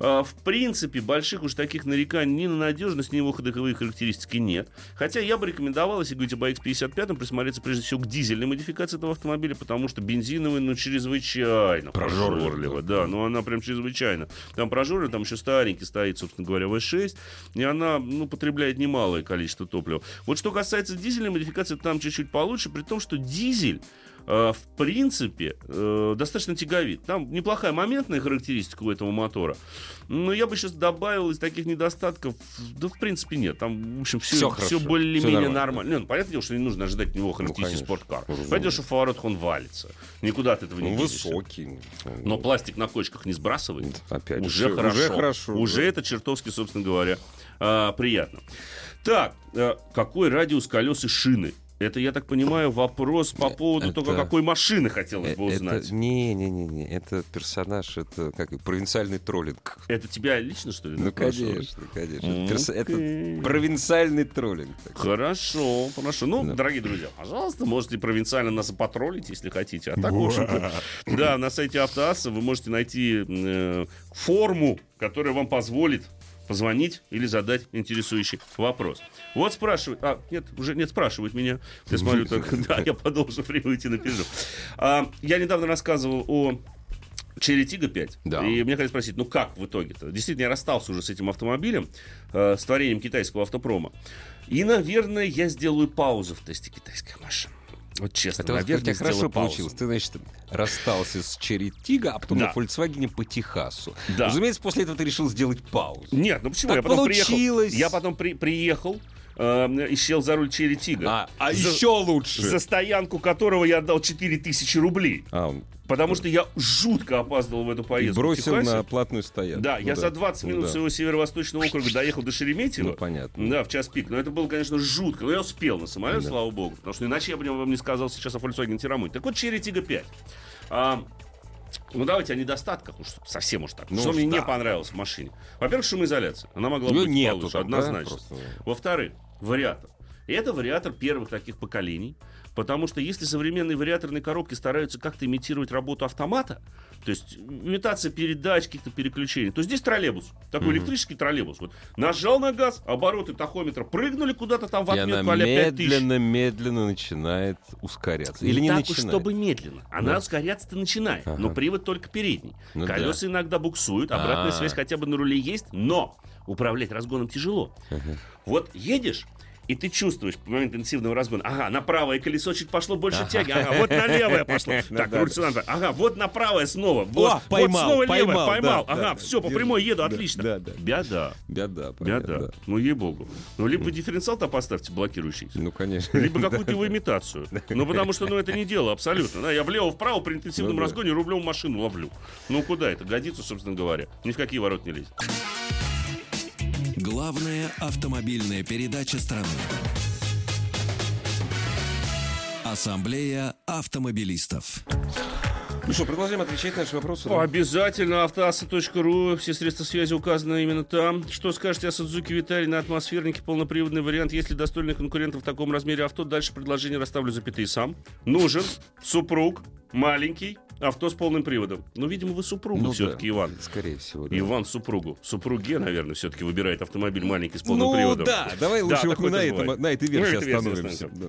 А, 0.00 0.22
В 0.22 0.34
принципе, 0.34 1.00
больших 1.00 1.42
уж 1.42 1.54
таких 1.54 1.84
нареканий 1.84 2.34
ни 2.34 2.46
на 2.46 2.56
надежность, 2.56 3.12
ни 3.12 3.16
его 3.16 3.32
ходовые 3.32 3.74
характеристики 3.74 4.36
нет. 4.36 4.68
Хотя 4.94 5.20
я 5.20 5.36
бы 5.36 5.46
рекомендовал, 5.46 6.00
если 6.00 6.14
говорить 6.14 6.32
об 6.34 6.44
AX55, 6.44 7.16
присмотреться 7.16 7.60
прежде 7.60 7.82
всего 7.82 8.00
к 8.00 8.06
дизельной 8.06 8.46
модификации 8.46 8.96
этого 8.96 9.12
автомобиля, 9.12 9.54
потому 9.54 9.88
что 9.88 10.00
бензиновый, 10.00 10.60
ну, 10.60 10.74
чрезвычайно 10.74 11.90
прожорлива. 11.90 12.82
Да, 12.82 13.06
ну 13.06 13.24
она 13.24 13.42
прям 13.42 13.60
чрезвычайно. 13.60 14.28
Там 14.54 14.70
прожорлива, 14.70 15.10
там 15.10 15.22
еще 15.22 15.36
старенький 15.36 15.84
стоит, 15.84 16.18
собственно 16.18 16.46
говоря, 16.46 16.66
V6, 16.66 17.16
и 17.54 17.62
она, 17.62 17.98
ну, 17.98 18.28
потребляет 18.28 18.78
немалое 18.78 19.22
количество 19.22 19.66
топлива. 19.66 20.02
Вот 20.26 20.38
что 20.38 20.52
касается 20.52 20.96
дизельной 20.96 21.30
модификации, 21.30 21.76
там 21.76 21.98
чуть-чуть 21.98 22.30
получше, 22.30 22.70
при 22.70 22.82
том, 22.82 23.00
что 23.00 23.16
дизель 23.16 23.80
э, 24.28 24.52
в 24.52 24.76
принципе, 24.76 25.56
э, 25.66 26.14
достаточно 26.16 26.54
тяговит. 26.54 27.02
Там 27.04 27.32
неплохая 27.32 27.72
моментная 27.72 28.20
характеристика 28.20 28.82
у 28.82 28.90
этого 28.90 29.10
мотора. 29.10 29.56
Но 30.08 30.32
я 30.32 30.46
бы 30.46 30.56
сейчас 30.56 30.72
добавил 30.72 31.30
из 31.30 31.38
таких 31.38 31.66
недостатков, 31.66 32.34
да, 32.76 32.88
в 32.88 32.98
принципе, 32.98 33.36
нет. 33.36 33.58
Там, 33.58 33.98
в 33.98 34.00
общем, 34.02 34.20
все, 34.20 34.36
все, 34.36 34.50
хорошо, 34.50 34.66
всё 34.78 34.80
более-менее 34.80 35.48
нормально. 35.48 35.54
нормально. 35.60 35.90
Не, 35.90 35.98
ну, 36.00 36.06
понятное 36.06 36.30
дело, 36.32 36.42
что 36.42 36.54
не 36.54 36.62
нужно 36.62 36.84
ожидать 36.84 37.08
от 37.08 37.14
него 37.14 37.32
характеристики 37.32 37.82
спорткар. 37.82 38.20
Ну, 38.20 38.24
разумеется. 38.34 38.50
Понятно, 38.50 38.70
что 38.70 38.82
в 38.82 38.86
поворотах 38.86 39.24
он 39.24 39.36
валится. 39.36 39.90
Никуда 40.22 40.52
от 40.52 40.62
этого 40.62 40.80
не 40.80 40.90
Ну, 40.90 40.96
денешься. 40.98 41.28
высокий. 41.28 41.78
Но 42.24 42.38
пластик 42.38 42.76
на 42.76 42.86
кочках 42.88 43.26
не 43.26 43.32
сбрасывает. 43.32 44.00
Опять 44.10 44.44
уже, 44.46 44.68
же, 44.68 44.74
хорошо. 44.76 44.98
уже 44.98 45.08
хорошо, 45.08 45.52
Уже 45.54 45.82
это 45.84 46.02
чертовски, 46.02 46.50
собственно 46.50 46.84
говоря, 46.84 47.18
а, 47.60 47.92
приятно. 47.92 48.40
Так, 49.04 49.34
а, 49.54 49.78
какой 49.94 50.28
радиус 50.28 50.66
колес 50.66 51.04
и 51.04 51.08
шины? 51.08 51.52
Это, 51.78 52.00
я 52.00 52.10
так 52.10 52.26
понимаю, 52.26 52.72
вопрос 52.72 53.32
по 53.32 53.50
поводу 53.50 53.86
это- 53.86 53.94
только 53.94 54.16
какой 54.16 54.42
машины 54.42 54.90
хотелось 54.90 55.36
бы 55.36 55.44
Э, 55.44 55.46
узнать. 55.54 55.84
Это, 55.86 55.94
не, 55.94 56.34
не, 56.34 56.50
не, 56.50 56.66
не, 56.66 56.84
это 56.88 57.22
персонаж, 57.32 57.96
это 57.98 58.32
как 58.32 58.50
провинциальный 58.62 59.18
троллинг. 59.18 59.78
Это 59.86 60.08
тебя 60.08 60.40
лично, 60.40 60.72
что 60.72 60.88
ли? 60.88 60.96
Ну, 60.98 61.12
конечно, 61.12 61.46
конечно. 61.94 62.26
М, 62.26 62.48
Перс- 62.48 62.68
Это 62.70 62.92
провинциальный 63.44 64.24
троллинг. 64.24 64.74
Хорошо, 64.94 65.88
хорошо. 65.94 66.26
Ну, 66.26 66.44
Да. 66.44 66.54
дорогие 66.54 66.80
друзья, 66.82 67.08
пожалуйста, 67.16 67.64
можете 67.64 67.96
провинциально 67.98 68.50
нас 68.50 68.72
потроллить, 68.72 69.28
если 69.30 69.48
хотите. 69.48 69.92
А 69.92 70.00
так, 70.00 70.12
в 70.12 71.16
да, 71.16 71.38
на 71.38 71.48
сайте 71.50 71.78
Автоасса 71.80 72.30
вы 72.30 72.40
можете 72.40 72.70
найти 72.70 73.24
э, 73.28 73.86
форму, 74.12 74.80
которая 74.98 75.32
вам 75.32 75.46
позволит 75.46 76.04
позвонить 76.48 77.02
или 77.10 77.26
задать 77.26 77.66
интересующий 77.72 78.40
вопрос. 78.56 79.00
Вот 79.34 79.52
спрашивают... 79.52 80.02
А, 80.02 80.20
нет, 80.30 80.44
уже 80.56 80.74
нет, 80.74 80.88
спрашивают 80.88 81.34
меня. 81.34 81.60
Я 81.90 81.98
смотрю, 81.98 82.24
так, 82.26 82.66
да, 82.66 82.82
я 82.84 82.94
подумал, 82.94 83.30
что 83.30 83.42
время 83.42 83.66
уйти 83.66 83.88
напишу. 83.88 84.24
А, 84.76 85.10
я 85.22 85.38
недавно 85.38 85.66
рассказывал 85.66 86.24
о 86.26 86.60
Tiggo 87.38 87.88
5. 87.88 88.18
Да. 88.24 88.44
И 88.44 88.62
мне 88.64 88.74
хотели 88.74 88.88
спросить, 88.88 89.16
ну 89.16 89.24
как 89.24 89.56
в 89.56 89.66
итоге-то? 89.66 90.10
Действительно, 90.10 90.44
я 90.44 90.48
расстался 90.48 90.92
уже 90.92 91.02
с 91.02 91.10
этим 91.10 91.28
автомобилем, 91.28 91.88
э, 92.32 92.56
с 92.58 92.64
творением 92.64 93.00
китайского 93.00 93.42
автопрома. 93.42 93.92
И, 94.48 94.64
наверное, 94.64 95.24
я 95.24 95.48
сделаю 95.48 95.88
паузу 95.88 96.34
в 96.34 96.40
тесте 96.40 96.70
китайских 96.70 97.20
машин. 97.20 97.50
Вот 97.98 98.12
честно, 98.12 98.42
Это 98.42 98.52
как 98.52 98.62
у 98.62 98.64
наверное, 98.64 98.84
тебя 98.84 98.94
хорошо 98.94 99.28
паузу. 99.28 99.30
получилось. 99.32 99.72
Ты, 99.72 99.86
значит, 99.86 100.12
расстался 100.50 101.22
с 101.22 101.36
Черри 101.36 101.72
Тига, 101.82 102.12
а 102.12 102.18
потом 102.20 102.38
Да. 102.38 102.46
на 102.46 102.52
Volkswagen 102.52 103.08
по 103.12 103.24
Техасу. 103.24 103.94
Да. 104.16 104.26
Разумеется, 104.26 104.60
после 104.60 104.84
этого 104.84 104.96
ты 104.96 105.04
решил 105.04 105.28
сделать 105.28 105.62
паузу. 105.62 106.06
Нет, 106.12 106.42
ну 106.42 106.50
почему? 106.50 106.68
Так 106.68 106.76
я 106.76 106.82
потом 106.82 106.98
получилось. 106.98 107.72
приехал. 107.72 107.78
Я 107.78 107.90
потом 107.90 108.14
при- 108.16 108.34
приехал 108.34 109.00
э, 109.38 109.86
и 109.90 109.96
сел 109.96 110.20
за 110.20 110.36
руль 110.36 110.50
Черри 110.50 110.76
Тига. 110.76 111.08
А, 111.10 111.30
а 111.38 111.52
За- 111.54 111.68
еще 111.70 111.86
лучше. 111.88 112.42
За 112.42 112.58
стоянку 112.58 113.18
которого 113.18 113.64
я 113.64 113.78
отдал 113.78 114.00
4000 114.00 114.76
рублей. 114.78 115.24
А, 115.32 115.54
Потому 115.86 116.14
что 116.14 116.28
я 116.28 116.44
жутко 116.54 117.20
опаздывал 117.20 117.64
в 117.64 117.70
эту 117.70 117.82
и 117.82 117.86
поездку. 117.86 118.20
в 118.20 118.22
бросил 118.22 118.56
на 118.56 118.82
платную 118.82 119.22
стоянку. 119.22 119.62
Да, 119.62 119.78
Ну 119.80 119.86
я 119.86 119.96
за 119.96 120.10
20 120.10 120.42
Ну 120.42 120.48
минут 120.50 120.64
да. 120.66 120.70
своего 120.70 120.88
северо-восточного 120.90 121.64
округа 121.64 121.90
доехал 121.90 122.22
до 122.22 122.30
Шереметьево. 122.30 122.88
Ну, 122.88 122.92
понятно. 122.94 123.48
Да, 123.48 123.64
в 123.64 123.68
час 123.68 123.88
пик. 123.88 124.10
Но 124.10 124.18
это 124.18 124.30
было, 124.30 124.46
конечно, 124.48 124.78
жутко. 124.78 125.24
Но 125.24 125.32
я 125.32 125.40
успел 125.40 125.78
на 125.78 125.86
самолет, 125.86 126.22
Да. 126.22 126.28
слава 126.28 126.50
богу. 126.50 126.76
Потому 126.76 126.92
что 126.92 127.06
иначе 127.06 127.30
я 127.32 127.38
бы 127.38 127.44
вам 127.46 127.70
не 127.70 127.78
сказал 127.78 128.10
сейчас 128.10 128.34
о 128.34 128.38
Volkswagen 128.38 128.76
Тирамонте. 128.76 129.14
Так 129.14 129.24
вот, 129.24 129.34
Cherry 129.34 129.60
Tiggo 129.60 129.80
5. 129.80 130.04
А, 130.68 131.02
ну, 131.94 132.04
давайте 132.04 132.32
о 132.32 132.36
недостатках. 132.36 132.98
Уж 133.00 133.06
совсем 133.26 133.64
уж 133.64 133.72
так. 133.72 133.90
Ну 133.90 133.98
что 133.98 134.10
уж 134.10 134.16
мне 134.16 134.26
не 134.26 134.38
да. 134.38 134.42
понравилось 134.42 134.88
в 134.88 134.94
машине? 134.94 135.30
Во-первых, 135.60 135.86
шумоизоляция. 135.86 136.50
Она 136.54 136.68
могла 136.68 136.90
Её 136.90 137.00
быть 137.02 137.10
нету 137.10 137.38
получше, 137.38 137.52
там, 137.58 137.70
да, 137.70 137.78
однозначно. 137.78 138.16
просто? 138.16 138.34
Во-вторых, 138.64 139.12
вариатор. 139.40 139.90
И 140.26 140.32
это 140.32 140.52
вариатор 140.52 140.92
первых 140.92 141.30
таких 141.30 141.56
поколений. 141.56 142.16
Потому 142.58 142.88
что 142.88 143.00
если 143.00 143.24
современные 143.24 143.76
вариаторные 143.76 144.20
коробки 144.20 144.54
стараются 144.54 144.98
как-то 144.98 145.24
имитировать 145.26 145.70
работу 145.70 146.04
автомата, 146.04 146.60
то 147.04 147.10
есть 147.10 147.36
имитация 147.38 148.10
передач, 148.10 148.64
каких-то 148.64 148.90
переключений, 148.90 149.52
то 149.52 149.62
здесь 149.62 149.80
троллейбус, 149.80 150.32
такой 150.50 150.72
электрический 150.72 151.14
троллейбус. 151.14 151.60
Вот 151.60 151.72
нажал 151.96 152.40
на 152.40 152.52
газ, 152.52 152.82
обороты 152.84 153.32
тахометра 153.34 153.84
прыгнули 153.84 154.32
куда-то 154.32 154.66
там 154.66 154.84
в 154.84 154.90
отметку 154.90 155.30
а 155.30 155.36
5000. 155.36 155.78
медленно-медленно 155.78 156.86
начинает 156.86 157.58
ускоряться. 157.80 158.44
Или 158.44 158.58
не 158.58 158.70
так 158.70 158.78
начинает. 158.78 159.04
уж, 159.04 159.08
чтобы 159.08 159.34
медленно. 159.34 159.84
Она 159.92 160.14
Да. 160.14 160.18
ускоряться-то 160.18 160.76
начинает, 160.76 161.28
Ага. 161.28 161.40
но 161.40 161.50
привод 161.50 161.84
только 161.84 162.08
передний. 162.08 162.56
Ну 162.74 162.88
Колеса 162.88 163.26
иногда 163.28 163.60
буксуют, 163.60 164.10
обратная 164.10 164.48
А. 164.48 164.52
связь 164.52 164.72
хотя 164.72 164.96
бы 164.96 165.06
на 165.06 165.16
руле 165.16 165.38
есть, 165.38 165.66
но 165.70 166.16
управлять 166.48 166.90
разгоном 166.90 167.28
тяжело. 167.28 167.72
Вот 168.46 168.74
едешь, 168.74 169.26
и 169.68 169.74
ты 169.74 169.88
чувствуешь 169.88 170.34
в 170.36 170.48
момент 170.48 170.74
интенсивного 170.74 171.14
разгона, 171.14 171.42
ага, 171.44 171.68
на 171.70 171.80
правое 171.82 172.18
колесо 172.18 172.52
чуть 172.54 172.70
пошло 172.70 172.96
больше 172.96 173.26
тяги, 173.30 173.50
ага, 173.52 173.76
вот 173.78 173.90
на 173.90 174.06
левое 174.06 174.44
пошло. 174.46 174.74
Ну 174.90 174.96
Так, 174.96 175.12
руль 175.12 175.30
сюда, 175.30 175.62
ага, 175.66 175.92
вот 175.92 176.16
на 176.16 176.26
правое 176.28 176.66
снова, 176.66 177.04
вот, 177.04 177.42
поймал, 177.48 177.82
снова 177.84 178.16
левое, 178.16 178.46
поймал, 178.46 178.84
ага, 178.88 179.14
все, 179.14 179.40
по 179.40 179.50
прямой 179.50 179.84
еду, 179.84 180.02
отлично. 180.04 180.42
да, 180.42 180.58
да. 180.58 180.72
Беда, 180.78 181.32
Беда, 181.48 181.94
беда. 182.00 182.38
да. 182.38 182.50
Ну, 182.66 182.78
ей-богу. 182.78 183.28
Ну, 183.58 183.66
либо 183.66 183.90
дифференциал-то 183.90 184.48
поставьте 184.48 184.92
блокирующийся. 184.92 185.60
Ну, 185.60 185.70
конечно. 185.70 186.16
Либо 186.18 186.40
какую-то 186.48 186.72
его 186.72 186.86
имитацию. 186.86 187.46
Ну, 187.68 187.86
потому 187.86 188.12
что, 188.12 188.26
ну, 188.26 188.36
это 188.36 188.52
не 188.52 188.64
дело 188.64 188.92
абсолютно. 188.92 189.42
Да, 189.42 189.52
я 189.52 189.62
влево-вправо 189.62 190.20
при 190.20 190.34
интенсивном 190.34 190.76
Ну 190.76 190.82
разгоне 190.82 191.10
рублем 191.12 191.42
машину 191.44 191.80
ловлю. 191.80 192.10
Ну, 192.48 192.62
куда 192.62 192.90
это 192.90 193.04
годится, 193.04 193.42
собственно 193.42 193.76
говоря? 193.76 194.06
Ни 194.24 194.32
в 194.32 194.36
какие 194.36 194.58
ворот 194.58 194.84
не 194.84 194.92
лезет. 194.92 195.12
Главная 197.18 197.72
автомобильная 197.80 198.62
передача 198.62 199.18
страны. 199.18 199.48
Ассамблея 202.62 203.56
автомобилистов. 203.66 204.84
Ну 205.88 205.92
что, 205.92 206.04
продолжаем 206.04 206.42
отвечать 206.42 206.76
на 206.76 206.82
наши 206.82 206.94
вопросы. 206.94 207.28
О, 207.28 207.40
Обязательно 207.40 208.22
автоасса.ру, 208.22 209.36
все 209.36 209.52
средства 209.52 209.82
связи 209.82 210.14
указаны 210.14 210.62
именно 210.62 210.84
там. 210.84 211.28
Что 211.28 211.50
скажете 211.50 211.88
о 211.88 211.90
Судзуки 211.90 212.32
Витаре 212.32 212.68
на 212.68 212.78
атмосфернике, 212.78 213.42
полноприводный 213.42 214.02
вариант? 214.02 214.32
Есть 214.32 214.50
ли 214.50 214.54
достойных 214.54 214.98
конкурентов 214.98 215.42
в 215.42 215.44
таком 215.44 215.72
размере 215.72 216.04
авто? 216.04 216.22
Дальше 216.22 216.54
предложение 216.54 217.00
расставлю 217.00 217.32
запятые 217.32 217.66
сам. 217.66 217.96
Нужен 218.26 218.62
супруг, 219.02 219.64
маленький, 219.90 220.56
авто 220.80 221.10
с 221.10 221.14
полным 221.14 221.42
приводом. 221.42 221.84
Ну, 221.94 222.06
видимо, 222.06 222.32
вы 222.32 222.42
супругу 222.42 222.82
Ну 222.82 222.92
все-таки, 222.92 223.28
да, 223.28 223.34
Иван. 223.36 223.52
Скорее 223.60 223.96
всего, 223.98 224.28
да. 224.28 224.38
Иван 224.38 224.64
супругу. 224.64 225.18
Супруге, 225.22 225.78
наверное, 225.78 226.14
все-таки 226.14 226.44
выбирает 226.44 226.82
автомобиль 226.82 227.24
маленький 227.24 227.58
с 227.58 227.62
полным 227.62 227.88
Ну 227.88 227.94
приводом. 227.94 228.24
да, 228.26 228.50
давай 228.58 228.80
Да, 228.80 228.86
лучше 228.86 229.06
вот 229.06 229.16
такое 229.16 229.30
мы 229.30 229.36
на, 229.36 229.42
этом, 229.42 229.66
на 229.82 229.92
этой 229.92 230.08
Ну, 230.08 230.14
версии 230.14 230.32
версии 230.32 230.52
остановимся. 230.52 231.08
Да. 231.12 231.26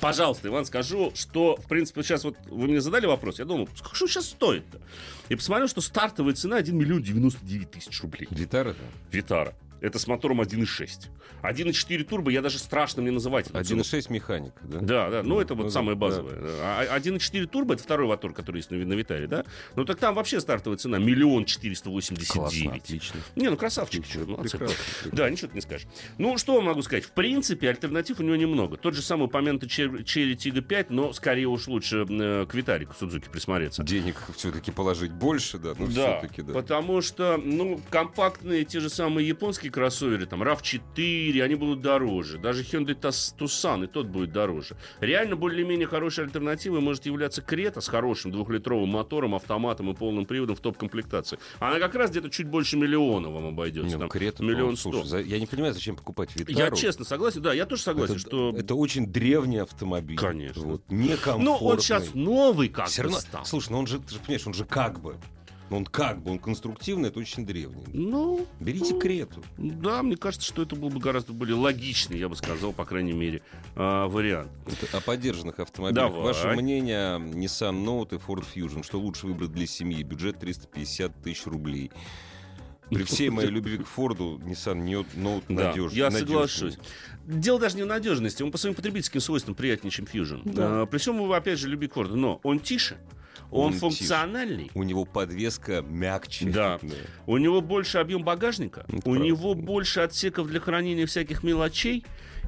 Пожалуйста, 0.00 0.48
Иван, 0.48 0.64
скажу, 0.64 1.12
что, 1.14 1.56
в 1.56 1.68
принципе, 1.68 2.02
сейчас 2.02 2.24
вот 2.24 2.36
вы 2.48 2.66
мне 2.68 2.80
задали 2.80 3.06
вопрос, 3.06 3.38
я 3.38 3.44
думал, 3.44 3.68
сколько 3.74 3.94
что 3.94 4.06
сейчас 4.06 4.26
стоит-то? 4.30 4.80
И 5.28 5.36
посмотрел, 5.36 5.68
что 5.68 5.80
стартовая 5.80 6.34
цена 6.34 6.56
1 6.56 6.76
миллион 6.76 7.02
99 7.02 7.70
тысяч 7.70 8.00
рублей. 8.02 8.26
Витара, 8.30 8.74
Витара. 9.10 9.54
Это 9.82 9.98
с 9.98 10.06
мотором 10.06 10.40
1.6. 10.40 11.08
1.4 11.42 12.04
турбо 12.04 12.30
я 12.30 12.40
даже 12.40 12.58
страшно 12.58 13.02
мне 13.02 13.10
называть. 13.10 13.48
эту 13.50 13.64
цену. 13.64 13.82
1.6 13.82 14.12
механика, 14.12 14.60
да? 14.62 14.78
Да, 14.78 15.10
да, 15.10 15.22
ну 15.22 15.40
это 15.40 15.54
Ну, 15.54 15.64
вот 15.64 15.72
самое 15.72 15.96
да. 15.96 16.00
базовое. 16.00 16.38
А 16.62 16.98
1.4 16.98 17.46
турбо 17.46 17.74
это 17.74 17.82
второй 17.82 18.06
мотор, 18.06 18.32
который 18.32 18.58
есть 18.58 18.70
на, 18.70 18.76
на 18.78 18.94
Витаре, 18.94 19.26
да? 19.26 19.44
Ну 19.74 19.84
так 19.84 19.98
там 19.98 20.14
вообще 20.14 20.40
стартовая 20.40 20.78
цена 20.78 20.98
миллион 20.98 21.44
четыреста 21.44 21.90
восемьдесят 21.90 22.36
отлично. 22.36 23.20
Не, 23.34 23.50
ну 23.50 23.56
красавчик, 23.56 24.06
чё, 24.06 24.24
молодцы. 24.24 24.56
Прекрасно, 24.58 24.76
прекрасно. 24.84 25.10
Да, 25.16 25.30
ничего 25.30 25.48
ты 25.48 25.54
не 25.56 25.60
скажешь. 25.60 25.88
Ну, 26.18 26.38
что 26.38 26.60
могу 26.60 26.82
сказать? 26.82 27.04
В 27.04 27.10
принципе, 27.10 27.68
альтернатив 27.68 28.20
у 28.20 28.22
него 28.22 28.36
немного. 28.36 28.76
Тот 28.76 28.94
же 28.94 29.02
самый 29.02 29.24
упомянутый 29.24 29.68
Чер- 29.68 30.04
Cherry 30.04 30.36
Tiggo 30.36 30.60
5, 30.60 30.90
но 30.90 31.12
скорее 31.12 31.46
уж 31.46 31.66
лучше 31.66 32.06
э, 32.08 32.46
к 32.48 32.54
Витаре, 32.54 32.86
к 32.86 32.94
Судзуки 32.94 33.28
присмотреться. 33.28 33.82
Денег 33.82 34.16
все-таки 34.36 34.70
положить 34.70 35.10
больше, 35.10 35.58
да? 35.58 35.74
Ну, 35.76 35.86
да, 35.88 36.20
все-таки, 36.20 36.42
да. 36.42 36.52
потому 36.52 37.00
что, 37.00 37.36
ну, 37.42 37.80
компактные 37.90 38.64
те 38.64 38.78
же 38.78 38.88
самые 38.88 39.26
японские 39.26 39.71
кроссоверы, 39.72 40.26
там, 40.26 40.42
RAV4, 40.42 41.42
они 41.42 41.54
будут 41.54 41.80
дороже. 41.80 42.38
Даже 42.38 42.62
Hyundai 42.62 42.94
Tucson, 42.98 43.84
и 43.84 43.86
тот 43.86 44.06
будет 44.06 44.32
дороже. 44.32 44.76
Реально, 45.00 45.36
более-менее 45.36 45.86
хорошей 45.88 46.24
альтернативой 46.24 46.80
может 46.80 47.06
являться 47.06 47.42
Крета 47.42 47.80
с 47.80 47.88
хорошим 47.88 48.30
двухлитровым 48.30 48.90
мотором, 48.90 49.34
автоматом 49.34 49.90
и 49.90 49.94
полным 49.94 50.26
приводом 50.26 50.54
в 50.56 50.60
топ-комплектации. 50.60 51.38
Она 51.58 51.78
как 51.78 51.94
раз 51.94 52.10
где-то 52.10 52.30
чуть 52.30 52.46
больше 52.46 52.76
миллиона 52.76 53.30
вам 53.30 53.46
обойдется. 53.46 53.88
Не, 53.88 53.94
ну, 53.94 54.00
там, 54.00 54.08
Крета, 54.10 54.44
миллион 54.44 54.76
сто. 54.76 55.02
я 55.18 55.40
не 55.40 55.46
понимаю, 55.46 55.74
зачем 55.74 55.96
покупать 55.96 56.34
Витару. 56.36 56.58
Я 56.58 56.70
честно 56.70 57.04
согласен, 57.04 57.42
да, 57.42 57.52
я 57.52 57.66
тоже 57.66 57.82
согласен, 57.82 58.14
это, 58.14 58.20
что... 58.20 58.54
это 58.56 58.74
очень 58.74 59.06
древний 59.06 59.58
автомобиль. 59.58 60.16
Конечно. 60.16 60.62
Вот, 60.62 60.82
некомфортный. 60.90 61.44
Ну, 61.44 61.56
он 61.56 61.80
сейчас 61.80 62.14
новый 62.14 62.68
как 62.68 62.88
Все 62.88 63.02
бы 63.02 63.08
равно, 63.08 63.20
стал. 63.20 63.44
слушай, 63.44 63.70
ну 63.70 63.78
он 63.78 63.86
же, 63.86 63.98
ты 63.98 64.14
же 64.14 64.20
понимаешь, 64.20 64.46
он 64.46 64.54
же 64.54 64.64
как 64.64 65.00
бы. 65.00 65.16
Ну, 65.72 65.78
он 65.78 65.86
как 65.86 66.22
бы, 66.22 66.32
он 66.32 66.38
конструктивный, 66.38 67.08
это 67.08 67.18
очень 67.18 67.46
древний. 67.46 67.86
Ну, 67.94 68.46
Берите 68.60 68.92
ну, 68.92 69.00
Крету. 69.00 69.42
Да, 69.56 70.02
мне 70.02 70.16
кажется, 70.18 70.46
что 70.46 70.60
это 70.60 70.76
был 70.76 70.90
бы 70.90 71.00
гораздо 71.00 71.32
более 71.32 71.56
логичный, 71.56 72.18
я 72.18 72.28
бы 72.28 72.36
сказал, 72.36 72.74
по 72.74 72.84
крайней 72.84 73.14
мере, 73.14 73.40
а, 73.74 74.06
вариант. 74.06 74.50
Это 74.66 74.98
о 74.98 75.00
поддержанных 75.00 75.60
автомобилях. 75.60 76.10
Давай. 76.10 76.24
Ваше 76.24 76.48
мнение 76.48 77.16
Nissan 77.16 77.82
Note 77.82 78.16
и 78.16 78.18
Ford 78.18 78.44
Fusion. 78.54 78.84
Что 78.84 79.00
лучше 79.00 79.26
выбрать 79.26 79.52
для 79.52 79.66
семьи? 79.66 80.02
Бюджет 80.02 80.38
350 80.40 81.22
тысяч 81.22 81.46
рублей. 81.46 81.90
При 82.90 83.04
всей 83.04 83.30
моей 83.30 83.48
любви 83.48 83.78
к 83.78 83.86
Форду, 83.86 84.42
Nissan 84.44 84.84
Note 84.84 85.42
Да, 85.48 85.68
надежный. 85.68 85.98
я 85.98 86.10
соглашусь. 86.10 86.76
Дело 87.24 87.58
даже 87.58 87.76
не 87.76 87.84
в 87.84 87.86
надежности, 87.86 88.42
он 88.42 88.50
по 88.50 88.58
своим 88.58 88.74
потребительским 88.74 89.22
свойствам 89.22 89.54
приятнее, 89.54 89.90
чем 89.90 90.04
Fusion. 90.04 90.42
Да. 90.44 90.82
А, 90.82 90.86
при 90.86 90.98
всем 90.98 91.32
опять 91.32 91.58
же, 91.58 91.68
любви 91.68 91.88
к 91.88 91.94
Форду, 91.94 92.16
но 92.16 92.40
он 92.42 92.60
тише, 92.60 92.98
он, 93.50 93.72
Он 93.72 93.78
функциональный, 93.78 94.70
У 94.74 94.82
него 94.82 95.04
подвеска 95.04 95.82
мягче. 95.82 96.46
Да. 96.46 96.78
у 97.26 97.36
него 97.36 97.60
больше 97.60 97.98
объем 97.98 98.22
багажника, 98.24 98.84
Это 98.88 98.96
у 98.96 99.00
правда. 99.00 99.20
него 99.20 99.54
больше 99.54 100.00
отсеков 100.00 100.48
для 100.48 100.60
хранения 100.60 101.06
всяких 101.06 101.42
мелочей, 101.42 102.04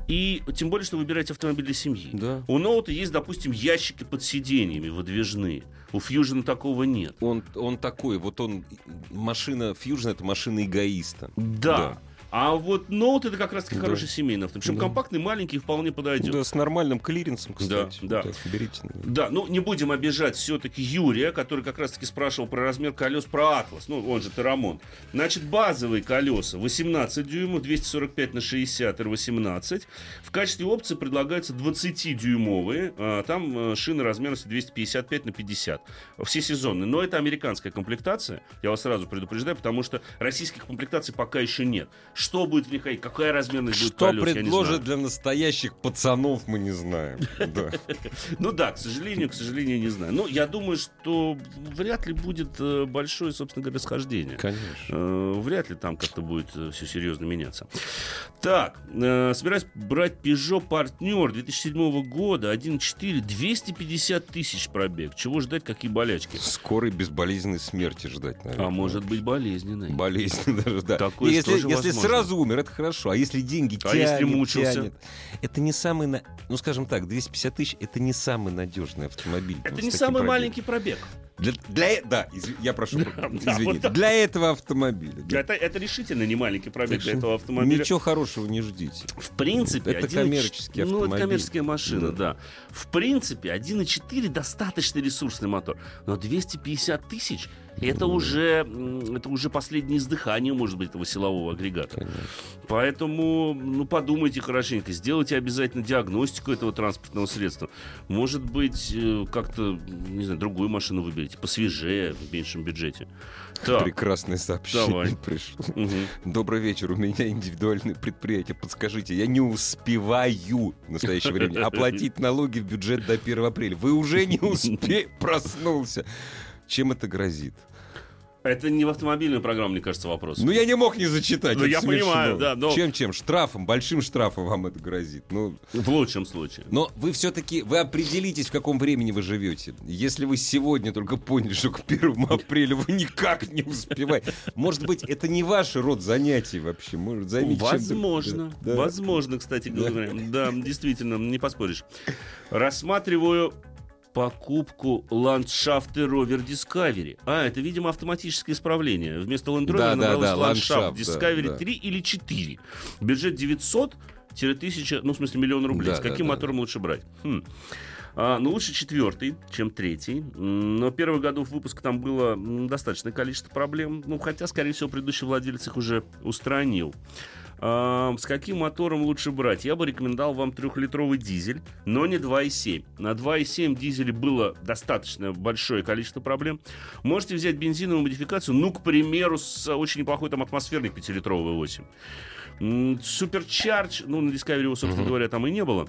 и 0.08 0.42
тем 0.54 0.70
более, 0.70 0.84
что 0.84 0.96
вы 0.96 1.02
выбираете 1.02 1.32
автомобиль 1.32 1.64
для 1.64 1.74
семьи. 1.74 2.10
Да. 2.12 2.42
У 2.48 2.58
Ноута 2.58 2.92
есть, 2.92 3.12
допустим, 3.12 3.52
ящики 3.52 4.04
под 4.04 4.22
сиденьями 4.22 4.88
выдвижные. 4.88 5.62
У 5.92 5.98
Fusion 5.98 6.42
такого 6.42 6.82
нет. 6.82 7.14
Он, 7.20 7.42
он 7.54 7.78
такой, 7.78 8.18
вот 8.18 8.40
он, 8.40 8.64
машина 9.10 9.74
Fusion 9.80 10.10
это 10.10 10.24
машина 10.24 10.64
эгоиста. 10.64 11.30
Да. 11.36 11.98
А 12.36 12.56
вот 12.56 12.88
ноут 12.88 13.24
это 13.26 13.36
как 13.36 13.52
раз-таки 13.52 13.76
Да. 13.76 13.82
хороший 13.82 14.08
семейный 14.08 14.46
автомобиль. 14.46 14.62
Причем 14.66 14.74
Да. 14.74 14.80
компактный, 14.80 15.20
маленький, 15.20 15.58
вполне 15.58 15.92
подойдет. 15.92 16.32
Да, 16.32 16.42
с 16.42 16.52
нормальным 16.52 16.98
клиренсом, 16.98 17.54
кстати. 17.54 18.00
да. 18.02 18.22
Так, 18.22 18.34
берите. 18.46 18.80
Да, 18.92 19.28
ну 19.30 19.46
не 19.46 19.60
будем 19.60 19.92
обижать 19.92 20.34
все-таки 20.34 20.82
Юрия, 20.82 21.30
который 21.30 21.62
как 21.62 21.78
раз-таки 21.78 22.06
спрашивал 22.06 22.48
про 22.48 22.64
размер 22.64 22.92
колес, 22.92 23.24
про 23.24 23.58
Атлас, 23.60 23.86
ну 23.86 24.10
он 24.10 24.20
же 24.20 24.30
Терамон. 24.30 24.80
Значит, 25.12 25.44
базовые 25.44 26.02
колеса 26.02 26.58
18 26.58 27.24
дюймов, 27.24 27.62
245 27.62 28.34
на 28.34 28.40
60 28.40 28.98
R18. 28.98 29.84
В 30.24 30.32
качестве 30.32 30.66
опции 30.66 30.96
предлагаются 30.96 31.52
20-дюймовые, 31.52 32.94
а, 32.98 33.22
там 33.22 33.72
э, 33.72 33.76
шины 33.76 34.02
размерностью 34.02 34.48
255 34.50 35.26
на 35.26 35.30
50. 35.30 35.82
Все 36.24 36.40
сезонные, 36.40 36.86
но 36.86 37.00
это 37.00 37.16
американская 37.16 37.70
комплектация, 37.70 38.42
я 38.64 38.70
вас 38.70 38.80
сразу 38.80 39.06
предупреждаю, 39.06 39.54
потому 39.54 39.84
что 39.84 40.02
российских 40.18 40.66
комплектаций 40.66 41.14
пока 41.14 41.38
еще 41.38 41.64
нет. 41.64 41.88
Что 42.24 42.46
будет 42.46 42.66
в 42.68 42.72
них, 42.72 42.82
ходить, 42.82 43.02
какая 43.02 43.32
размерность 43.32 43.78
будет 43.82 43.92
Что 43.92 44.06
колес, 44.06 44.32
знаю. 44.32 44.78
для 44.80 44.96
настоящих 44.96 45.76
пацанов, 45.76 46.46
мы 46.46 46.58
не 46.58 46.70
знаем. 46.70 47.18
Ну 48.38 48.52
да, 48.52 48.72
к 48.72 48.78
сожалению, 48.78 49.28
к 49.28 49.34
сожалению, 49.34 49.78
не 49.78 49.88
знаю. 49.88 50.12
Но 50.12 50.26
я 50.26 50.46
думаю, 50.46 50.78
что 50.78 51.36
вряд 51.76 52.06
ли 52.06 52.14
будет 52.14 52.58
э, 52.58 52.84
большое, 52.86 53.32
собственно 53.32 53.62
говоря, 53.62 53.76
расхождение. 53.76 54.36
Конечно. 54.36 54.62
Э, 54.88 55.32
Вряд 55.36 55.68
ли 55.68 55.76
там 55.76 55.96
как-то 55.96 56.22
будет 56.22 56.48
все 56.50 56.86
серьезно 56.86 57.24
меняться. 57.26 57.66
Так, 58.40 58.78
э, 58.92 59.32
собираюсь 59.34 59.66
брать 59.74 60.14
Peugeot 60.22 60.66
Partner 60.66 61.30
2007 61.32 62.02
года, 62.08 62.52
1.4, 62.54 63.20
250 63.20 64.26
тысяч 64.26 64.68
пробег. 64.68 65.14
Чего 65.14 65.40
ждать, 65.40 65.64
какие 65.64 65.90
болячки? 65.90 66.38
Скорой 66.40 66.90
безболезненной 66.90 67.58
смерти 67.60 68.06
ждать, 68.06 68.44
наверное. 68.44 68.66
А 68.66 68.70
может 68.70 69.04
быть 69.04 69.22
болезненной. 69.22 69.90
Болезненно 69.90 70.62
даже, 70.62 70.82
да. 70.82 70.96
Такое 70.96 71.30
если, 71.32 71.52
тоже 71.52 71.68
если 71.68 71.88
возможно. 71.88 72.03
Сразу 72.08 72.36
умер, 72.36 72.58
это 72.60 72.70
хорошо. 72.70 73.10
А 73.10 73.16
если 73.16 73.40
деньги 73.40 73.76
А 73.84 73.90
тянет, 73.90 74.08
если 74.10 74.24
мучился? 74.24 74.72
тянет, 74.74 74.94
это 75.42 75.60
не 75.60 75.72
самый, 75.72 76.06
на- 76.06 76.22
ну 76.48 76.56
скажем 76.56 76.86
так, 76.86 77.06
250 77.08 77.54
тысяч, 77.54 77.76
это 77.80 78.00
не 78.00 78.12
самый 78.12 78.52
надежный 78.52 79.06
автомобиль. 79.06 79.58
Это 79.64 79.80
не 79.82 79.90
самый 79.90 80.14
пробегом. 80.14 80.26
маленький 80.28 80.62
пробег. 80.62 80.98
Для, 81.36 81.52
для- 81.68 82.02
да, 82.02 82.28
изв- 82.32 82.54
я 82.62 82.72
прошу, 82.72 82.98
Да, 82.98 83.04
извините. 83.32 83.80
вот. 83.88 83.92
Для 83.92 84.10
этого 84.12 84.50
автомобиля. 84.52 85.12
да. 85.28 85.40
Это, 85.40 85.52
это 85.52 85.78
решительно 85.80 86.24
не 86.24 86.36
маленький 86.36 86.70
пробег 86.70 87.00
для 87.00 87.14
этого 87.14 87.34
автомобиля. 87.34 87.80
Ничего 87.80 87.98
хорошего 87.98 88.46
не 88.46 88.62
ждите. 88.62 89.04
В 89.16 89.30
принципе, 89.36 89.90
Это 89.90 90.06
1,4 90.06 90.14
коммерческий 90.22 90.82
Ну, 90.82 90.86
это 90.86 90.96
автомобиль. 90.98 91.18
коммерческая 91.24 91.62
машина, 91.64 92.12
Да. 92.12 92.34
да. 92.34 92.36
В 92.70 92.86
принципе, 92.86 93.50
1.4 93.52 94.28
достаточно 94.28 95.00
ресурсный 95.00 95.48
мотор. 95.48 95.76
Но 96.06 96.16
250 96.16 97.08
тысяч 97.08 97.48
это 97.80 98.06
уже, 98.06 98.60
м, 98.64 99.16
это 99.16 99.28
уже 99.28 99.50
последнее 99.50 99.98
издыхание, 99.98 100.54
может 100.54 100.78
быть, 100.78 100.90
этого 100.90 101.04
силового 101.04 101.52
агрегата. 101.54 101.96
Конечно. 101.96 102.20
Поэтому, 102.68 103.54
ну, 103.54 103.84
подумайте 103.84 104.40
хорошенько, 104.40 104.92
сделайте 104.92 105.36
обязательно 105.36 105.82
диагностику 105.84 106.52
этого 106.52 106.72
транспортного 106.72 107.26
средства. 107.26 107.68
Может 108.08 108.42
быть, 108.42 108.92
э, 108.94 109.24
как-то, 109.30 109.78
не 110.08 110.24
знаю, 110.24 110.38
другую 110.40 110.68
машину 110.68 111.02
выберите, 111.02 111.23
посвежее, 111.32 112.12
в 112.12 112.32
меньшем 112.32 112.64
бюджете. 112.64 113.08
Так, 113.64 113.84
Прекрасное 113.84 114.36
сообщение 114.36 114.88
Давай. 114.88 115.16
пришло. 115.16 115.64
мгм. 115.74 116.06
Добрый 116.24 116.60
вечер, 116.60 116.90
у 116.92 116.96
меня 116.96 117.28
индивидуальное 117.28 117.94
предприятие. 117.94 118.54
Подскажите, 118.54 119.14
я 119.14 119.26
не 119.26 119.40
успеваю 119.40 120.74
в 120.86 120.90
настоящее 120.90 121.32
время 121.32 121.64
оплатить 121.66 122.18
налоги 122.18 122.58
в 122.58 122.64
бюджет 122.64 123.06
до 123.06 123.14
1 123.14 123.44
апреля. 123.44 123.76
Вы 123.76 123.92
уже 123.92 124.26
не 124.26 124.38
успе... 124.38 125.08
проснулся. 125.18 126.04
Чем 126.66 126.92
это 126.92 127.06
грозит? 127.08 127.54
Это 128.44 128.68
не 128.68 128.84
в 128.84 128.90
автомобильную 128.90 129.40
программу, 129.40 129.70
мне 129.70 129.80
кажется, 129.80 130.06
вопрос. 130.06 130.36
Ну, 130.36 130.50
я 130.50 130.66
не 130.66 130.76
мог 130.76 130.98
не 130.98 131.06
зачитать. 131.06 131.56
Ну, 131.56 131.64
я 131.64 131.80
смешно. 131.80 132.04
понимаю, 132.10 132.36
да, 132.36 132.54
но- 132.54 132.74
Чем-чем? 132.74 133.14
Штрафом, 133.14 133.64
большим 133.64 134.02
штрафом 134.02 134.44
вам 134.44 134.66
это 134.66 134.78
грозит. 134.78 135.24
Ну, 135.30 135.54
В 135.72 135.88
лучшем 135.88 136.26
случае. 136.26 136.66
но 136.70 136.90
вы 136.94 137.12
все-таки, 137.12 137.62
вы 137.62 137.78
определитесь, 137.78 138.48
в 138.48 138.52
каком 138.52 138.78
времени 138.78 139.12
вы 139.12 139.22
живете. 139.22 139.74
Если 139.86 140.26
вы 140.26 140.36
сегодня 140.36 140.92
только 140.92 141.16
поняли, 141.16 141.54
что 141.54 141.70
к 141.70 141.80
1 141.90 142.26
апреля 142.30 142.76
вы 142.76 142.92
никак 142.92 143.50
не 143.50 143.62
успеваете. 143.62 144.34
Может 144.54 144.84
быть, 144.84 145.02
это 145.04 145.26
не 145.26 145.42
ваш 145.42 145.74
род 145.76 146.02
занятий 146.02 146.60
вообще. 146.60 146.98
Может, 146.98 147.30
займитесь 147.30 147.60
чем-то- 147.62 147.78
Возможно. 147.78 148.52
Да, 148.60 148.72
да. 148.72 148.76
Возможно, 148.76 149.38
кстати 149.38 149.70
Да. 149.70 149.88
говоря. 149.88 150.10
Да, 150.28 150.52
действительно, 150.52 151.14
не 151.16 151.38
поспоришь. 151.38 151.82
Рассматриваю 152.50 153.54
покупку 154.14 155.04
ландшафты 155.10 156.02
Rover 156.02 156.44
Discovery. 156.46 157.18
А, 157.26 157.44
это, 157.44 157.60
видимо, 157.60 157.90
автоматическое 157.90 158.54
исправление. 158.54 159.18
Вместо 159.18 159.50
Land 159.50 159.66
Rover 159.66 159.76
Да, 159.76 159.90
да, 159.90 159.96
набралось 159.96 160.30
да, 160.30 160.36
ландшафт 160.36 160.98
ландшафт, 160.98 161.20
да, 161.20 161.26
Discovery 161.28 161.48
да. 161.48 161.56
3 161.56 161.72
или 161.74 162.00
4. 162.00 162.58
Бюджет 163.00 163.34
900 163.34 163.96
1000, 164.30 165.00
ну, 165.02 165.12
в 165.12 165.16
смысле, 165.16 165.40
миллион 165.40 165.66
рублей. 165.66 165.90
Да, 165.90 165.96
С 165.96 166.00
да, 166.00 166.08
каким 166.08 166.26
да, 166.26 166.34
мотором 166.34 166.58
лучше 166.58 166.78
брать? 166.78 167.02
Хм. 167.22 167.44
А, 168.16 168.38
ну, 168.38 168.50
лучше 168.50 168.72
четвертый, 168.72 169.34
чем 169.50 169.70
третий. 169.70 170.20
Но 170.34 170.90
первых 170.90 171.20
годов 171.20 171.50
выпуска 171.50 171.82
там 171.82 172.00
было 172.00 172.36
достаточное 172.68 173.12
количество 173.12 173.50
проблем. 173.50 174.04
Ну, 174.06 174.18
хотя, 174.18 174.46
скорее 174.46 174.72
всего, 174.72 174.88
предыдущий 174.88 175.26
владелец 175.26 175.66
их 175.66 175.76
уже 175.76 176.04
устранил. 176.22 176.94
А, 177.58 178.14
с 178.18 178.26
каким 178.26 178.58
мотором 178.58 179.02
лучше 179.02 179.30
брать? 179.30 179.64
Я 179.64 179.76
бы 179.76 179.86
рекомендовал 179.86 180.34
вам 180.34 180.52
трехлитровый 180.52 181.18
дизель, 181.18 181.62
но 181.84 182.06
не 182.06 182.16
2,7. 182.16 182.84
На 182.98 183.12
2,7 183.12 183.76
дизеле 183.76 184.12
было 184.12 184.54
достаточно 184.62 185.32
большое 185.32 185.82
количество 185.82 186.20
проблем. 186.20 186.60
Можете 187.02 187.34
взять 187.34 187.56
бензиновую 187.56 188.02
модификацию, 188.02 188.54
ну, 188.54 188.72
к 188.72 188.82
примеру, 188.82 189.38
с 189.38 189.68
очень 189.74 190.02
неплохой 190.02 190.30
там 190.30 190.42
атмосферной 190.42 190.90
5-литровый 190.90 191.54
8. 191.54 191.84
Суперчардж, 193.02 194.02
ну, 194.06 194.20
на 194.20 194.30
Discovery 194.30 194.62
его, 194.62 194.76
собственно 194.76 195.06
говоря, 195.06 195.28
там 195.28 195.46
и 195.46 195.50
не 195.50 195.64
было. 195.64 195.88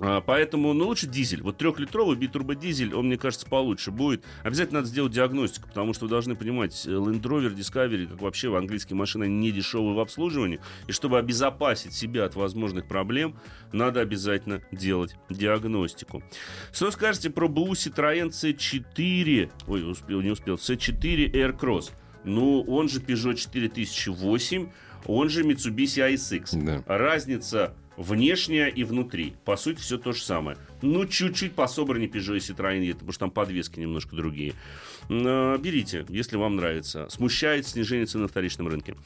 А, 0.00 0.20
Поэтому, 0.20 0.72
ну, 0.72 0.86
лучше 0.86 1.06
дизель. 1.06 1.42
Вот 1.42 1.58
трехлитровый 1.58 2.16
битурбодизель, 2.16 2.94
он, 2.94 3.06
мне 3.06 3.18
кажется, 3.18 3.46
получше 3.46 3.90
будет. 3.90 4.24
Обязательно 4.42 4.80
надо 4.80 4.88
сделать 4.88 5.12
диагностику, 5.12 5.68
потому 5.68 5.92
что 5.92 6.06
вы 6.06 6.10
должны 6.10 6.34
понимать, 6.34 6.86
э, 6.86 6.90
Land 6.90 7.22
Rover, 7.22 7.54
Discovery, 7.54 8.06
как 8.06 8.20
вообще 8.22 8.48
в 8.48 8.56
английские 8.56 8.96
машины, 8.96 9.24
они 9.24 9.36
не 9.36 9.52
дешевые 9.52 9.94
в 9.94 10.00
обслуживании. 10.00 10.60
И 10.86 10.92
чтобы 10.92 11.18
обезопасить 11.18 11.92
себя 11.92 12.24
от 12.24 12.34
возможных 12.34 12.86
проблем, 12.86 13.36
надо 13.72 14.00
обязательно 14.00 14.62
делать 14.72 15.14
диагностику. 15.28 16.22
Что 16.72 16.90
скажете 16.90 17.30
про 17.30 17.48
БУ 17.48 17.72
Citroёn 17.72 18.30
C4? 18.30 19.50
Ой, 19.66 19.90
успел, 19.90 20.20
не 20.22 20.30
успел. 20.30 20.54
C4 20.54 21.32
Aircross. 21.32 21.90
Ну, 22.24 22.62
он 22.62 22.88
же 22.88 23.00
Peugeot 23.00 23.34
4008, 23.34 24.68
он 25.06 25.28
же 25.28 25.42
Mitsubishi 25.42 26.14
ASX. 26.14 26.50
Да. 26.52 26.82
Разница 26.86 27.74
внешняя 27.96 28.68
и 28.68 28.84
внутри. 28.84 29.34
По 29.44 29.56
сути, 29.56 29.80
все 29.80 29.98
то 29.98 30.12
же 30.12 30.22
самое. 30.22 30.56
Ну, 30.80 31.06
чуть-чуть 31.06 31.52
пособраннее 31.52 32.08
Peugeot 32.08 32.36
и 32.36 32.40
Citroёn 32.40 32.80
едет, 32.80 32.96
потому 32.96 33.12
что 33.12 33.20
там 33.20 33.30
подвески 33.30 33.80
немножко 33.80 34.16
другие. 34.16 34.54
А, 35.08 35.58
Берите, 35.58 36.04
если 36.08 36.36
вам 36.36 36.56
нравится. 36.56 37.06
Смущает 37.08 37.66
снижение 37.66 38.06
цен 38.06 38.22
на 38.22 38.28
вторичном 38.28 38.68
рынке. 38.68 38.96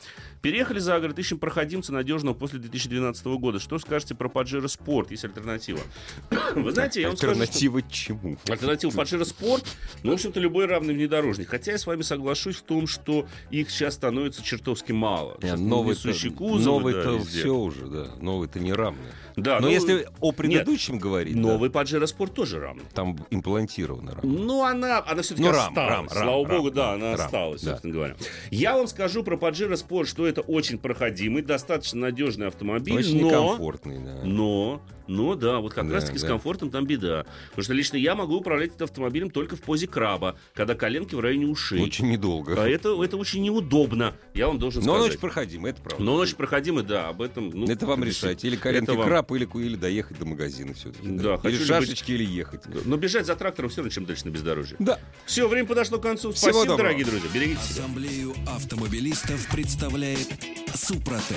Переехали 0.43 0.79
за 0.79 0.99
город, 1.01 1.19
ищем 1.19 1.39
проходимца 1.39 1.93
надежного 1.93 2.35
после 2.35 2.59
2012 2.59 3.27
года. 3.27 3.59
Что 3.59 3.79
скажете 3.79 4.15
про 4.15 4.29
Pajero 4.29 4.67
Sport? 4.67 5.09
Есть 5.11 5.25
альтернатива. 5.25 5.81
Вы 6.55 6.73
знаете, 6.73 7.01
я 7.01 7.09
вам 7.09 7.17
скажу, 7.17 7.33
Альтернатива 7.33 7.83
чему? 7.83 8.37
Альтернатива 8.49 8.91
Pajero 8.91 9.23
Sport, 9.23 9.67
ну, 10.03 10.13
в 10.13 10.15
общем-то, 10.15 10.41
любой 10.41 10.67
равный 10.67 10.95
внедорожник. 10.95 11.49
Хотя 11.49 11.73
я 11.73 11.79
с 11.79 11.87
вами 11.87 12.03
соглашусь 12.03 12.57
в 12.57 12.63
том, 12.63 12.87
что 12.87 13.27
их 13.51 13.71
сейчас 13.71 13.95
становится 13.95 14.43
чертовски 14.43 14.93
мало. 14.93 15.39
Новый-то, 15.43 16.13
кузовы, 16.37 16.93
да, 16.93 17.19
все 17.19 17.55
уже, 17.55 17.87
да. 17.87 18.15
Новый-то 18.21 18.61
не 18.61 18.73
равный. 18.73 19.03
Да, 19.37 19.61
Но 19.61 19.67
ну, 19.67 19.73
если 19.73 20.09
о 20.21 20.33
предыдущем 20.33 20.99
говорить, 20.99 21.35
да, 21.35 21.41
Новый 21.41 21.69
Pajero 21.69 22.05
Sport 22.05 22.33
тоже 22.33 22.59
равный. 22.59 22.85
там 22.95 23.19
имплантировано 23.31 24.15
равно. 24.15 24.31
Ну, 24.31 24.65
она, 24.65 25.03
она 25.07 25.23
все-таки 25.23 25.43
Ну, 25.43 25.53
рам, 25.53 25.69
осталась. 25.69 25.96
Рам, 25.97 26.09
рам, 26.09 26.25
Слава 26.25 26.49
рам, 26.49 26.57
богу, 26.57 26.71
да, 26.71 26.87
рам, 26.87 26.95
она 26.95 27.17
рам, 27.17 27.27
осталась, 27.27 27.63
да. 27.63 27.71
собственно 27.71 27.95
говоря. 27.95 28.17
Я 28.51 28.77
вам 28.77 28.87
скажу 28.87 29.23
про 29.23 29.37
Pajero 29.37 29.73
Sport, 29.73 30.07
что 30.07 30.27
это 30.27 30.41
очень 30.43 30.79
проходимый, 30.79 31.43
достаточно 31.43 32.01
надежный 32.01 32.47
автомобиль, 32.49 32.99
Очень 32.99 33.21
но... 33.23 33.29
некомфортный, 33.29 33.99
да. 33.99 34.21
Но, 34.25 34.83
но 35.07 35.35
да, 35.35 35.59
вот 35.59 35.75
как 35.75 35.89
Да, 35.89 35.95
раз-таки 35.95 36.19
с 36.19 36.23
да. 36.23 36.29
комфортом 36.29 36.71
там 36.71 36.87
беда. 36.87 37.27
Потому 37.51 37.65
что 37.65 37.73
лично 37.73 37.97
я 37.97 38.15
могу 38.15 38.37
управлять 38.37 38.75
этим 38.75 38.85
автомобилем 38.85 39.31
только 39.31 39.57
в 39.57 39.61
позе 39.61 39.87
краба, 39.87 40.39
когда 40.55 40.75
коленки 40.75 41.15
в 41.15 41.21
районе 41.21 41.47
ушей. 41.47 41.83
Очень 41.83 42.09
недолго. 42.11 42.55
А 42.63 42.69
это, 42.69 43.03
это 43.03 43.17
очень 43.17 43.43
неудобно, 43.43 44.15
я 44.35 44.47
вам 44.49 44.59
должен 44.59 44.83
Но 44.85 44.93
он 44.93 44.99
сказать. 44.99 45.13
очень 45.13 45.21
проходимый, 45.21 45.71
это 45.71 45.83
правда. 45.83 46.03
Но 46.05 46.15
он 46.15 46.21
очень 46.21 46.37
проходимый, 46.37 46.85
да, 46.85 47.09
об 47.09 47.23
этом... 47.23 47.51
ну, 47.51 47.67
это 47.67 47.87
вам 47.87 48.05
решать. 48.05 48.45
Или 48.45 48.57
коленки 48.57 48.91
вам. 48.91 49.07
краб, 49.07 49.33
или, 49.33 49.49
или 49.65 49.77
доехать 49.77 50.19
до 50.19 50.27
магазина 50.27 50.75
все-таки. 50.75 51.09
Да, 51.09 51.37
хочу 51.37 51.49
Или 51.49 51.59
ли 51.59 51.65
шашечки, 51.65 52.13
или 52.13 52.25
ехать. 52.25 52.63
Но 52.85 52.97
бежать 52.97 53.27
за 53.27 53.37
трактором 53.37 53.71
все 53.71 53.79
равно, 53.79 53.91
чем 53.91 54.05
дальше 54.05 54.27
на 54.27 54.31
бездорожье. 54.31 54.77
Да. 54.79 54.99
Все, 55.25 55.49
время 55.49 55.67
подошло 55.77 55.99
к 55.99 56.03
концу. 56.03 56.33
Всего 56.33 56.53
Спасибо, 56.53 56.73
доброго. 56.73 56.79
дорогие 56.79 57.05
друзья. 57.05 57.31
Берегите 57.35 57.63
себя. 57.63 57.85
Ассамблею 57.85 58.35
автомобилистов 58.47 59.47
представляет 59.49 60.29
Супротек. 60.75 61.37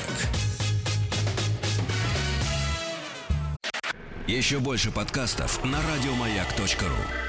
Еще 4.28 4.60
больше 4.60 4.92
подкастов 4.92 5.62
на 5.66 5.80
радиомаяк.ру. 5.82 7.29